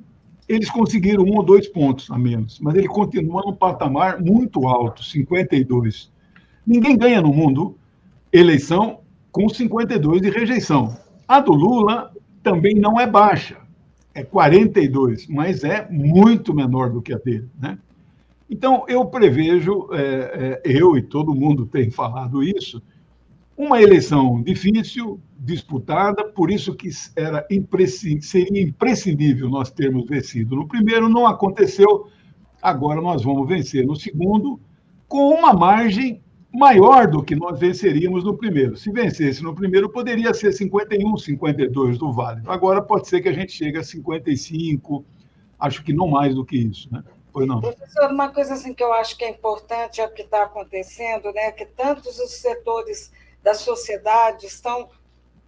Eles 0.48 0.70
conseguiram 0.70 1.24
um 1.24 1.36
ou 1.36 1.42
dois 1.42 1.68
pontos 1.68 2.10
a 2.10 2.18
menos, 2.18 2.58
mas 2.60 2.74
ele 2.74 2.88
continua 2.88 3.42
num 3.44 3.54
patamar 3.54 4.20
muito 4.20 4.66
alto, 4.66 5.02
52. 5.02 6.12
Ninguém 6.66 6.96
ganha 6.96 7.20
no 7.20 7.32
mundo 7.32 7.76
eleição 8.32 9.00
com 9.30 9.48
52 9.48 10.22
de 10.22 10.30
rejeição. 10.30 10.96
A 11.26 11.40
do 11.40 11.52
Lula 11.52 12.12
também 12.42 12.74
não 12.74 13.00
é 13.00 13.06
baixa, 13.06 13.56
é 14.14 14.22
42, 14.22 15.26
mas 15.26 15.64
é 15.64 15.88
muito 15.90 16.54
menor 16.54 16.90
do 16.90 17.00
que 17.00 17.12
a 17.12 17.18
dele. 17.18 17.48
Né? 17.58 17.78
Então, 18.48 18.84
eu 18.86 19.04
prevejo, 19.06 19.88
é, 19.92 20.00
é, 20.00 20.62
eu 20.64 20.96
e 20.96 21.02
todo 21.02 21.34
mundo 21.34 21.66
tem 21.66 21.90
falado 21.90 22.42
isso, 22.42 22.82
uma 23.56 23.80
eleição 23.80 24.42
difícil, 24.42 25.20
disputada, 25.38 26.24
por 26.24 26.50
isso 26.50 26.74
que 26.74 26.90
era 27.16 27.46
imprescindível, 27.50 28.22
seria 28.22 28.62
imprescindível 28.62 29.48
nós 29.48 29.70
termos 29.70 30.06
vencido 30.06 30.56
no 30.56 30.66
primeiro, 30.66 31.08
não 31.08 31.26
aconteceu, 31.26 32.08
agora 32.60 33.00
nós 33.00 33.22
vamos 33.22 33.46
vencer 33.48 33.86
no 33.86 33.96
segundo, 33.96 34.60
com 35.08 35.30
uma 35.30 35.52
margem 35.52 36.20
maior 36.52 37.06
do 37.06 37.22
que 37.22 37.34
nós 37.34 37.58
venceríamos 37.58 38.24
no 38.24 38.36
primeiro. 38.36 38.76
Se 38.76 38.90
vencesse 38.92 39.42
no 39.42 39.54
primeiro, 39.54 39.88
poderia 39.88 40.34
ser 40.34 40.52
51, 40.52 41.16
52 41.16 41.98
do 41.98 42.12
Vale. 42.12 42.42
Agora 42.46 42.82
pode 42.82 43.08
ser 43.08 43.20
que 43.20 43.28
a 43.28 43.32
gente 43.32 43.52
chegue 43.52 43.78
a 43.78 43.82
55, 43.82 45.04
acho 45.58 45.82
que 45.82 45.92
não 45.92 46.08
mais 46.08 46.34
do 46.34 46.44
que 46.44 46.56
isso, 46.56 46.92
né? 46.92 47.02
Pois 47.32 47.46
não. 47.46 47.60
Professor, 47.60 48.10
uma 48.10 48.28
coisa 48.28 48.54
assim 48.54 48.74
que 48.74 48.84
eu 48.84 48.92
acho 48.92 49.16
que 49.16 49.24
é 49.24 49.30
importante 49.30 50.00
é 50.00 50.06
o 50.06 50.12
que 50.12 50.22
está 50.22 50.42
acontecendo, 50.42 51.32
né? 51.32 51.50
Que 51.52 51.64
tantos 51.64 52.18
os 52.18 52.32
setores 52.32 53.10
da 53.42 53.54
sociedade 53.54 54.46
estão 54.46 54.88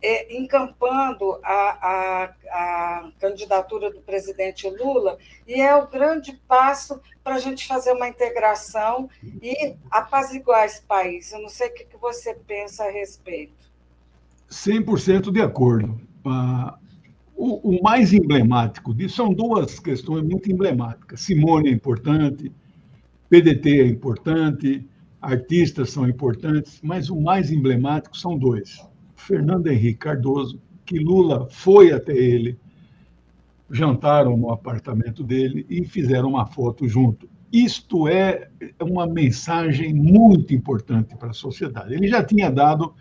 é, 0.04 0.36
encampando 0.36 1.38
a, 1.42 1.78
a, 1.80 2.24
a, 2.50 3.10
candidatura 3.18 3.90
do 3.90 4.00
presidente 4.02 4.68
Lula, 4.68 5.16
e 5.48 5.54
é 5.54 5.74
o 5.74 5.88
grande 5.88 6.38
passo 6.46 7.00
para 7.22 7.36
a 7.36 7.38
gente 7.38 7.66
fazer 7.66 7.92
uma 7.92 8.06
integração 8.06 9.08
e 9.42 9.74
apaziguar 9.90 10.66
esse 10.66 10.82
país. 10.82 11.32
Eu 11.32 11.40
não 11.40 11.48
sei 11.48 11.68
o 11.68 11.74
que 11.74 11.96
você 11.96 12.34
pensa 12.34 12.84
a 12.84 12.90
respeito. 12.90 13.54
100% 14.50 15.32
de 15.32 15.40
acordo. 15.40 15.98
Ah, 16.22 16.76
o, 17.34 17.76
o, 17.76 17.82
mais 17.82 18.12
emblemático 18.12 18.94
disso 18.94 19.16
são 19.16 19.32
duas 19.32 19.80
questões 19.80 20.22
muito 20.22 20.52
emblemáticas. 20.52 21.20
Simone 21.20 21.70
é 21.70 21.72
importante, 21.72 22.52
PDT 23.30 23.80
é 23.80 23.86
importante, 23.86 24.86
artistas 25.20 25.90
são 25.90 26.06
importantes, 26.06 26.78
mas 26.82 27.08
o 27.08 27.18
mais 27.18 27.50
emblemático 27.50 28.16
são 28.18 28.36
dois 28.36 28.86
Fernando 29.26 29.68
Henrique 29.68 30.00
Cardoso, 30.00 30.60
que 30.84 30.98
Lula 30.98 31.48
foi 31.50 31.92
até 31.92 32.12
ele, 32.14 32.58
jantaram 33.70 34.36
no 34.36 34.50
apartamento 34.50 35.24
dele 35.24 35.64
e 35.68 35.84
fizeram 35.84 36.28
uma 36.28 36.46
foto 36.46 36.86
junto. 36.86 37.28
Isto 37.50 38.06
é 38.06 38.50
uma 38.80 39.06
mensagem 39.06 39.94
muito 39.94 40.52
importante 40.52 41.16
para 41.16 41.30
a 41.30 41.34
sociedade. 41.34 41.94
Ele 41.94 42.06
já 42.06 42.22
tinha 42.22 42.50
dado 42.50 42.94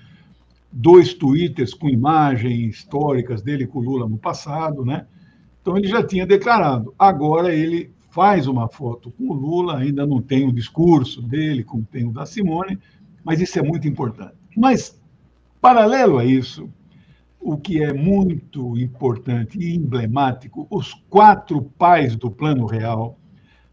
dois 0.71 1.13
twitters 1.13 1.73
com 1.73 1.89
imagens 1.89 2.75
históricas 2.75 3.41
dele 3.41 3.67
com 3.67 3.79
Lula 3.79 4.07
no 4.07 4.17
passado, 4.17 4.85
né? 4.85 5.05
Então 5.61 5.77
ele 5.77 5.87
já 5.87 6.03
tinha 6.03 6.25
declarado. 6.25 6.93
Agora 6.97 7.53
ele 7.53 7.91
faz 8.09 8.47
uma 8.47 8.69
foto 8.69 9.11
com 9.11 9.25
o 9.29 9.33
Lula, 9.33 9.79
ainda 9.79 10.05
não 10.05 10.21
tem 10.21 10.47
o 10.47 10.53
discurso 10.53 11.21
dele, 11.21 11.63
como 11.63 11.83
tem 11.83 12.07
o 12.07 12.11
da 12.11 12.25
Simone, 12.25 12.79
mas 13.23 13.41
isso 13.41 13.59
é 13.59 13.61
muito 13.61 13.87
importante. 13.87 14.35
Mas 14.55 15.02
Paralelo 15.63 16.17
a 16.17 16.25
isso, 16.25 16.69
o 17.39 17.55
que 17.55 17.81
é 17.81 17.93
muito 17.93 18.77
importante 18.77 19.57
e 19.57 19.73
emblemático, 19.73 20.67
os 20.69 20.93
quatro 21.09 21.61
pais 21.61 22.17
do 22.17 22.29
Plano 22.29 22.65
Real, 22.65 23.17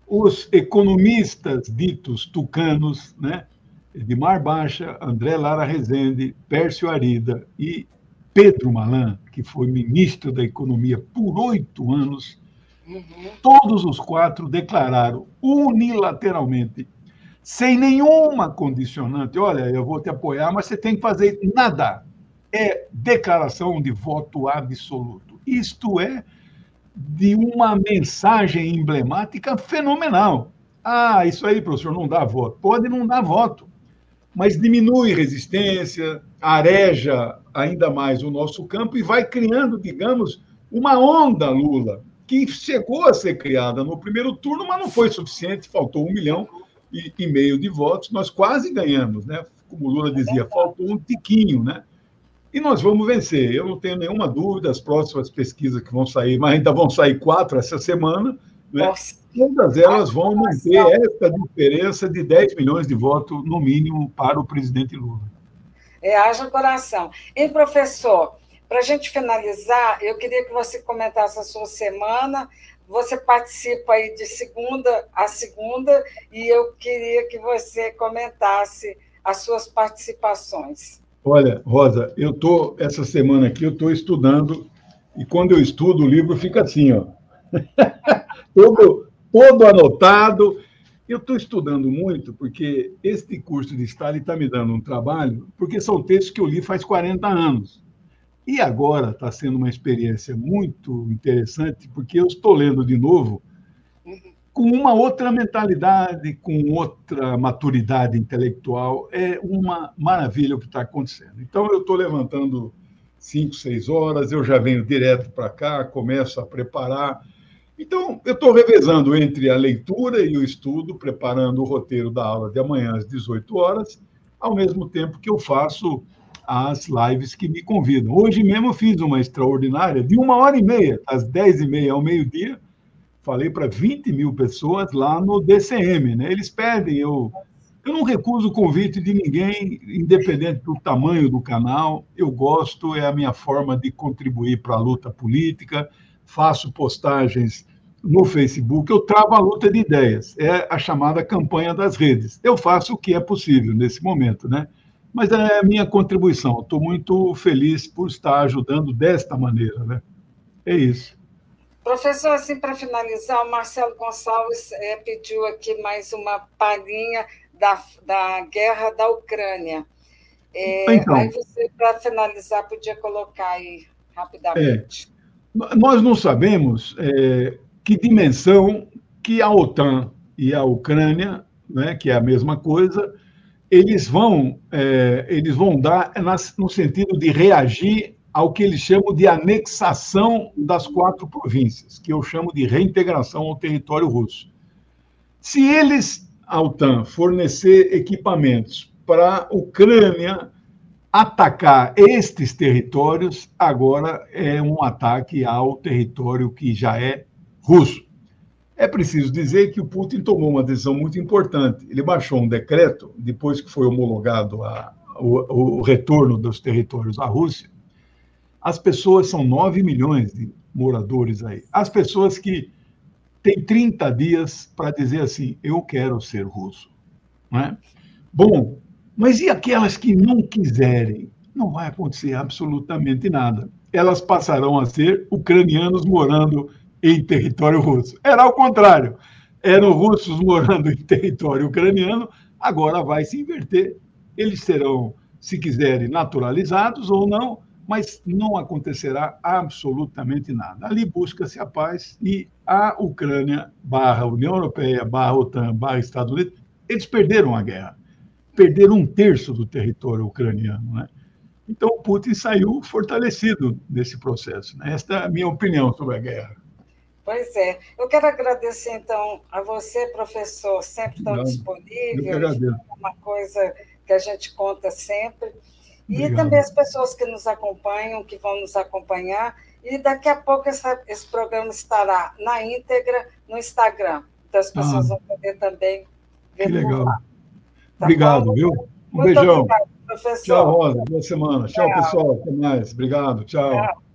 os 0.06 0.48
economistas 0.52 1.66
ditos 1.68 2.26
tucanos, 2.26 3.12
né? 3.20 3.44
Edmar 3.92 4.40
Baixa, 4.40 4.96
André 5.02 5.36
Lara 5.36 5.64
Rezende, 5.64 6.32
Pércio 6.48 6.88
Arida 6.88 7.44
e 7.58 7.88
Pedro 8.32 8.72
Malan, 8.72 9.18
que 9.32 9.42
foi 9.42 9.66
ministro 9.66 10.30
da 10.30 10.44
Economia 10.44 10.96
por 10.96 11.36
oito 11.40 11.92
anos, 11.92 12.40
uhum. 12.86 13.02
todos 13.42 13.84
os 13.84 13.98
quatro 13.98 14.48
declararam 14.48 15.26
unilateralmente 15.42 16.86
sem 17.50 17.76
nenhuma 17.76 18.48
condicionante. 18.48 19.36
Olha, 19.36 19.62
eu 19.62 19.84
vou 19.84 20.00
te 20.00 20.08
apoiar, 20.08 20.52
mas 20.52 20.66
você 20.66 20.76
tem 20.76 20.94
que 20.94 21.02
fazer 21.02 21.36
nada. 21.52 22.06
É 22.52 22.86
declaração 22.92 23.82
de 23.82 23.90
voto 23.90 24.48
absoluto. 24.48 25.40
Isto 25.44 25.98
é 25.98 26.22
de 26.94 27.34
uma 27.34 27.74
mensagem 27.74 28.76
emblemática 28.76 29.58
fenomenal. 29.58 30.52
Ah, 30.82 31.26
isso 31.26 31.44
aí, 31.44 31.60
professor, 31.60 31.92
não 31.92 32.06
dá 32.06 32.24
voto. 32.24 32.56
Pode 32.62 32.88
não 32.88 33.04
dar 33.04 33.20
voto, 33.20 33.68
mas 34.32 34.56
diminui 34.58 35.12
resistência, 35.12 36.22
areja 36.40 37.36
ainda 37.52 37.90
mais 37.90 38.22
o 38.22 38.30
nosso 38.30 38.64
campo 38.64 38.96
e 38.96 39.02
vai 39.02 39.24
criando, 39.24 39.76
digamos, 39.76 40.40
uma 40.70 40.96
onda 41.00 41.50
Lula, 41.50 42.04
que 42.28 42.46
chegou 42.46 43.08
a 43.08 43.12
ser 43.12 43.38
criada 43.38 43.82
no 43.82 43.98
primeiro 43.98 44.36
turno, 44.36 44.68
mas 44.68 44.78
não 44.78 44.88
foi 44.88 45.10
suficiente, 45.10 45.68
faltou 45.68 46.08
um 46.08 46.12
milhão 46.12 46.48
e, 46.92 47.12
e 47.18 47.26
meio 47.26 47.58
de 47.58 47.68
votos, 47.68 48.10
nós 48.10 48.30
quase 48.30 48.72
ganhamos, 48.72 49.26
né? 49.26 49.44
Como 49.68 49.88
o 49.88 49.90
Lula 49.90 50.12
dizia, 50.12 50.46
faltou 50.46 50.90
um 50.90 50.98
tiquinho, 50.98 51.62
né? 51.62 51.84
E 52.52 52.60
nós 52.60 52.82
vamos 52.82 53.06
vencer, 53.06 53.54
eu 53.54 53.66
não 53.68 53.78
tenho 53.78 53.96
nenhuma 53.96 54.26
dúvida, 54.26 54.70
as 54.70 54.80
próximas 54.80 55.30
pesquisas 55.30 55.80
que 55.82 55.92
vão 55.92 56.04
sair, 56.04 56.38
mas 56.38 56.54
ainda 56.54 56.72
vão 56.72 56.90
sair 56.90 57.20
quatro 57.20 57.58
essa 57.58 57.78
semana, 57.78 58.36
né? 58.72 58.92
todas 59.36 59.76
elas 59.76 60.10
vão 60.10 60.34
manter 60.34 61.00
essa 61.00 61.30
diferença 61.30 62.08
de 62.08 62.22
10 62.24 62.56
milhões 62.56 62.86
de 62.86 62.94
votos, 62.94 63.44
no 63.44 63.60
mínimo, 63.60 64.10
para 64.10 64.38
o 64.38 64.44
presidente 64.44 64.96
Lula. 64.96 65.20
É, 66.02 66.16
haja 66.16 66.50
coração. 66.50 67.10
E, 67.36 67.48
professor, 67.48 68.34
para 68.68 68.78
a 68.78 68.82
gente 68.82 69.10
finalizar, 69.10 69.98
eu 70.02 70.16
queria 70.16 70.44
que 70.44 70.52
você 70.52 70.80
comentasse 70.80 71.38
a 71.38 71.42
sua 71.42 71.66
semana, 71.66 72.48
você 72.90 73.16
participa 73.16 73.92
aí 73.92 74.12
de 74.16 74.26
segunda 74.26 75.08
a 75.14 75.28
segunda 75.28 76.02
e 76.32 76.52
eu 76.52 76.72
queria 76.72 77.28
que 77.28 77.38
você 77.38 77.92
comentasse 77.92 78.98
as 79.24 79.38
suas 79.38 79.68
participações. 79.68 81.00
Olha, 81.24 81.62
Rosa, 81.64 82.12
eu 82.16 82.32
tô 82.32 82.74
essa 82.80 83.04
semana 83.04 83.46
aqui 83.46 83.62
eu 83.62 83.70
estou 83.70 83.92
estudando 83.92 84.68
e 85.16 85.24
quando 85.24 85.52
eu 85.52 85.60
estudo 85.60 86.02
o 86.02 86.08
livro 86.08 86.36
fica 86.36 86.62
assim, 86.62 86.90
ó, 86.92 87.06
todo 88.52 89.08
todo 89.32 89.64
anotado. 89.64 90.60
Eu 91.08 91.18
estou 91.18 91.36
estudando 91.36 91.88
muito 91.90 92.32
porque 92.32 92.94
este 93.02 93.40
curso 93.40 93.76
de 93.76 93.84
Stalin 93.84 94.18
está 94.18 94.36
me 94.36 94.48
dando 94.48 94.72
um 94.72 94.80
trabalho, 94.80 95.48
porque 95.56 95.80
são 95.80 96.02
textos 96.02 96.30
que 96.30 96.40
eu 96.40 96.46
li 96.46 96.62
faz 96.62 96.84
40 96.84 97.26
anos. 97.26 97.82
E 98.46 98.60
agora 98.60 99.10
está 99.10 99.30
sendo 99.30 99.56
uma 99.56 99.68
experiência 99.68 100.36
muito 100.36 101.06
interessante, 101.10 101.88
porque 101.88 102.18
eu 102.18 102.26
estou 102.26 102.54
lendo 102.54 102.84
de 102.84 102.96
novo 102.96 103.42
com 104.52 104.62
uma 104.62 104.92
outra 104.92 105.30
mentalidade, 105.30 106.34
com 106.34 106.72
outra 106.72 107.38
maturidade 107.38 108.18
intelectual. 108.18 109.08
É 109.12 109.38
uma 109.42 109.92
maravilha 109.96 110.56
o 110.56 110.58
que 110.58 110.66
está 110.66 110.80
acontecendo. 110.80 111.40
Então, 111.40 111.68
eu 111.70 111.80
estou 111.80 111.96
levantando 111.96 112.72
5, 113.18 113.54
6 113.54 113.88
horas, 113.88 114.32
eu 114.32 114.42
já 114.42 114.58
venho 114.58 114.84
direto 114.84 115.30
para 115.30 115.48
cá, 115.48 115.84
começo 115.84 116.40
a 116.40 116.46
preparar. 116.46 117.20
Então, 117.78 118.20
eu 118.24 118.34
estou 118.34 118.52
revezando 118.52 119.14
entre 119.14 119.48
a 119.48 119.56
leitura 119.56 120.24
e 120.24 120.36
o 120.36 120.44
estudo, 120.44 120.96
preparando 120.96 121.62
o 121.62 121.64
roteiro 121.64 122.10
da 122.10 122.24
aula 122.24 122.50
de 122.50 122.58
amanhã 122.58 122.96
às 122.96 123.06
18 123.06 123.56
horas, 123.56 124.02
ao 124.38 124.54
mesmo 124.54 124.88
tempo 124.88 125.18
que 125.18 125.30
eu 125.30 125.38
faço 125.38 126.02
as 126.50 126.88
lives 126.88 127.36
que 127.36 127.48
me 127.48 127.62
convidam. 127.62 128.12
Hoje 128.12 128.42
mesmo 128.42 128.66
eu 128.66 128.72
fiz 128.72 129.00
uma 129.00 129.20
extraordinária 129.20 130.02
de 130.02 130.18
uma 130.18 130.34
hora 130.34 130.58
e 130.58 130.62
meia, 130.62 131.00
às 131.06 131.22
10 131.22 131.60
e 131.60 131.68
meia 131.68 131.92
ao 131.92 132.02
meio-dia, 132.02 132.58
falei 133.22 133.48
para 133.48 133.68
20 133.68 134.12
mil 134.12 134.34
pessoas 134.34 134.92
lá 134.92 135.20
no 135.20 135.40
DCM. 135.40 136.16
Né? 136.16 136.32
Eles 136.32 136.50
pedem, 136.50 136.96
eu, 136.96 137.30
eu 137.86 137.92
não 137.92 138.02
recuso 138.02 138.48
o 138.48 138.52
convite 138.52 139.00
de 139.00 139.14
ninguém, 139.14 139.80
independente 139.86 140.64
do 140.64 140.74
tamanho 140.74 141.30
do 141.30 141.40
canal. 141.40 142.04
Eu 142.16 142.32
gosto, 142.32 142.96
é 142.96 143.06
a 143.06 143.12
minha 143.12 143.32
forma 143.32 143.76
de 143.76 143.92
contribuir 143.92 144.60
para 144.60 144.74
a 144.74 144.80
luta 144.80 145.08
política. 145.08 145.88
Faço 146.24 146.72
postagens 146.72 147.64
no 148.02 148.24
Facebook, 148.24 148.90
eu 148.90 149.00
travo 149.00 149.34
a 149.34 149.38
luta 149.38 149.70
de 149.70 149.78
ideias. 149.78 150.36
É 150.36 150.66
a 150.68 150.78
chamada 150.80 151.24
campanha 151.24 151.72
das 151.72 151.94
redes. 151.94 152.40
Eu 152.42 152.56
faço 152.56 152.94
o 152.94 152.96
que 152.96 153.14
é 153.14 153.20
possível 153.20 153.72
nesse 153.72 154.02
momento, 154.02 154.48
né? 154.48 154.66
Mas 155.12 155.30
é 155.30 155.58
a 155.58 155.62
minha 155.62 155.84
contribuição. 155.84 156.60
Estou 156.60 156.80
muito 156.80 157.34
feliz 157.34 157.86
por 157.86 158.08
estar 158.08 158.40
ajudando 158.40 158.92
desta 158.92 159.36
maneira, 159.36 159.84
né? 159.84 160.02
É 160.64 160.74
isso. 160.74 161.18
Professor, 161.82 162.32
assim, 162.32 162.60
para 162.60 162.74
finalizar, 162.74 163.44
o 163.44 163.50
Marcelo 163.50 163.96
Gonçalves 163.96 164.70
é, 164.72 164.96
pediu 164.96 165.44
aqui 165.46 165.80
mais 165.82 166.12
uma 166.12 166.40
palhinha 166.58 167.26
da, 167.52 167.82
da 168.06 168.40
guerra 168.42 168.90
da 168.90 169.08
Ucrânia. 169.08 169.84
É, 170.54 170.94
então, 170.94 171.14
aí 171.14 171.30
você, 171.30 171.70
para 171.76 171.98
finalizar, 171.98 172.68
podia 172.68 172.96
colocar 172.96 173.50
aí 173.50 173.86
rapidamente. 174.14 175.08
É, 175.08 175.76
nós 175.76 176.02
não 176.02 176.14
sabemos 176.14 176.94
é, 176.98 177.58
que 177.84 177.96
dimensão 177.98 178.88
que 179.22 179.40
a 179.40 179.50
OTAN 179.50 180.12
e 180.36 180.54
a 180.54 180.62
Ucrânia, 180.62 181.44
né, 181.68 181.94
que 181.94 182.10
é 182.10 182.14
a 182.14 182.20
mesma 182.20 182.56
coisa, 182.56 183.14
eles 183.70 184.08
vão, 184.08 184.58
é, 184.72 185.26
eles 185.28 185.54
vão 185.54 185.80
dar 185.80 186.12
no 186.58 186.68
sentido 186.68 187.18
de 187.18 187.30
reagir 187.30 188.16
ao 188.32 188.52
que 188.52 188.62
eles 188.62 188.80
chamam 188.80 189.14
de 189.14 189.26
anexação 189.26 190.52
das 190.56 190.86
quatro 190.86 191.28
províncias, 191.28 191.98
que 191.98 192.12
eu 192.12 192.22
chamo 192.22 192.52
de 192.52 192.66
reintegração 192.66 193.42
ao 193.42 193.56
território 193.56 194.08
russo. 194.08 194.50
Se 195.40 195.66
eles, 195.66 196.28
a 196.46 196.60
OTAN, 196.60 197.04
fornecer 197.04 197.94
equipamentos 197.94 198.92
para 199.06 199.36
a 199.36 199.48
Ucrânia 199.50 200.50
atacar 201.12 201.92
estes 201.96 202.52
territórios, 202.52 203.48
agora 203.58 204.24
é 204.32 204.62
um 204.62 204.82
ataque 204.82 205.44
ao 205.44 205.76
território 205.76 206.50
que 206.50 206.72
já 206.72 207.00
é 207.00 207.24
russo. 207.60 208.04
É 208.80 208.88
preciso 208.88 209.30
dizer 209.30 209.72
que 209.72 209.78
o 209.78 209.84
Putin 209.84 210.22
tomou 210.22 210.48
uma 210.48 210.62
decisão 210.62 210.94
muito 210.94 211.18
importante. 211.18 211.86
Ele 211.90 212.02
baixou 212.02 212.40
um 212.40 212.48
decreto, 212.48 213.12
depois 213.18 213.60
que 213.60 213.70
foi 213.70 213.86
homologado 213.86 214.64
a, 214.64 214.94
o, 215.18 215.80
o 215.80 215.82
retorno 215.82 216.38
dos 216.38 216.60
territórios 216.60 217.18
à 217.18 217.26
Rússia, 217.26 217.70
as 218.58 218.78
pessoas 218.78 219.28
são 219.28 219.44
9 219.44 219.82
milhões 219.82 220.32
de 220.32 220.50
moradores 220.74 221.44
aí. 221.44 221.62
As 221.70 221.90
pessoas 221.90 222.38
que 222.38 222.70
têm 223.42 223.62
30 223.62 224.10
dias 224.12 224.72
para 224.74 224.92
dizer 224.92 225.20
assim: 225.20 225.58
eu 225.62 225.82
quero 225.82 226.18
ser 226.18 226.46
russo. 226.46 226.90
Não 227.50 227.60
é? 227.60 227.76
Bom, 228.32 228.78
mas 229.14 229.42
e 229.42 229.50
aquelas 229.50 229.98
que 229.98 230.16
não 230.16 230.40
quiserem? 230.40 231.30
Não 231.54 231.70
vai 231.70 231.88
acontecer 231.88 232.32
absolutamente 232.32 233.28
nada. 233.28 233.68
Elas 233.92 234.22
passarão 234.22 234.78
a 234.78 234.86
ser 234.86 235.28
ucranianos 235.30 236.06
morando 236.06 236.70
em 237.02 237.24
território 237.24 237.80
russo. 237.80 238.16
Era 238.22 238.42
ao 238.42 238.52
contrário. 238.52 239.16
Eram 239.62 239.92
russos 239.92 240.40
morando 240.40 240.90
em 240.90 240.96
território 240.96 241.66
ucraniano, 241.66 242.28
agora 242.58 243.02
vai 243.02 243.24
se 243.24 243.40
inverter. 243.40 243.96
Eles 244.36 244.62
serão, 244.62 245.14
se 245.38 245.58
quiserem, 245.58 246.08
naturalizados 246.08 247.10
ou 247.10 247.28
não, 247.28 247.58
mas 247.86 248.22
não 248.24 248.56
acontecerá 248.56 249.38
absolutamente 249.42 250.52
nada. 250.52 250.86
Ali 250.86 251.04
busca-se 251.04 251.58
a 251.58 251.66
paz 251.66 252.16
e 252.22 252.48
a 252.66 252.96
Ucrânia, 253.02 253.70
barra 253.82 254.26
União 254.26 254.54
Europeia, 254.54 255.04
barra 255.04 255.34
OTAN, 255.34 255.74
barra 255.74 255.98
Estados 255.98 256.32
Unidos, 256.32 256.54
eles 256.88 257.04
perderam 257.04 257.54
a 257.54 257.62
guerra. 257.62 257.98
Perderam 258.54 258.96
um 258.96 259.06
terço 259.06 259.52
do 259.52 259.66
território 259.66 260.24
ucraniano. 260.24 260.94
Né? 260.94 261.06
Então, 261.68 262.00
Putin 262.02 262.34
saiu 262.34 262.80
fortalecido 262.82 263.78
desse 263.88 264.18
processo. 264.18 264.78
Né? 264.78 264.92
Esta 264.92 265.14
é 265.14 265.24
a 265.26 265.28
minha 265.28 265.48
opinião 265.48 265.92
sobre 265.92 266.16
a 266.16 266.18
guerra. 266.18 266.56
Pois 267.24 267.54
é. 267.56 267.78
Eu 267.98 268.08
quero 268.08 268.26
agradecer, 268.26 268.92
então, 268.92 269.40
a 269.50 269.60
você, 269.62 270.06
professor, 270.08 270.82
sempre 270.82 271.22
tão 271.22 271.36
Não, 271.36 271.44
disponível. 271.44 272.48
É 272.48 272.94
uma 272.98 273.14
coisa 273.16 273.74
que 274.06 274.12
a 274.12 274.18
gente 274.18 274.54
conta 274.54 274.90
sempre. 274.90 275.52
E 276.08 276.14
Obrigado. 276.14 276.36
também 276.36 276.58
as 276.58 276.70
pessoas 276.70 277.14
que 277.14 277.24
nos 277.24 277.46
acompanham, 277.46 278.24
que 278.24 278.36
vão 278.36 278.60
nos 278.60 278.74
acompanhar. 278.74 279.54
E 279.84 279.96
daqui 279.96 280.28
a 280.28 280.36
pouco 280.36 280.68
essa, 280.68 281.00
esse 281.06 281.26
programa 281.26 281.68
estará 281.68 282.34
na 282.38 282.62
íntegra 282.64 283.28
no 283.48 283.56
Instagram. 283.56 284.24
Então 284.48 284.60
as 284.60 284.70
pessoas 284.70 285.06
ah, 285.06 285.14
vão 285.14 285.20
poder 285.28 285.54
também 285.58 286.06
ver 286.56 286.66
que 286.66 286.72
legal. 286.72 287.04
Tá 287.04 287.20
obrigado, 288.00 288.46
bom? 288.46 288.54
viu? 288.54 288.70
Um 289.12 289.16
Muito 289.18 289.34
beijão. 289.34 289.60
Obrigado, 289.60 289.88
professor. 290.06 290.44
Tchau, 290.44 290.70
Rosa. 290.72 291.04
Boa 291.08 291.22
semana. 291.22 291.66
Tchau, 291.68 291.86
Tchau, 291.86 292.02
pessoal. 292.02 292.40
Até 292.42 292.50
mais. 292.50 292.92
Obrigado. 292.92 293.44
Tchau. 293.44 293.70
Tchau. 293.70 294.09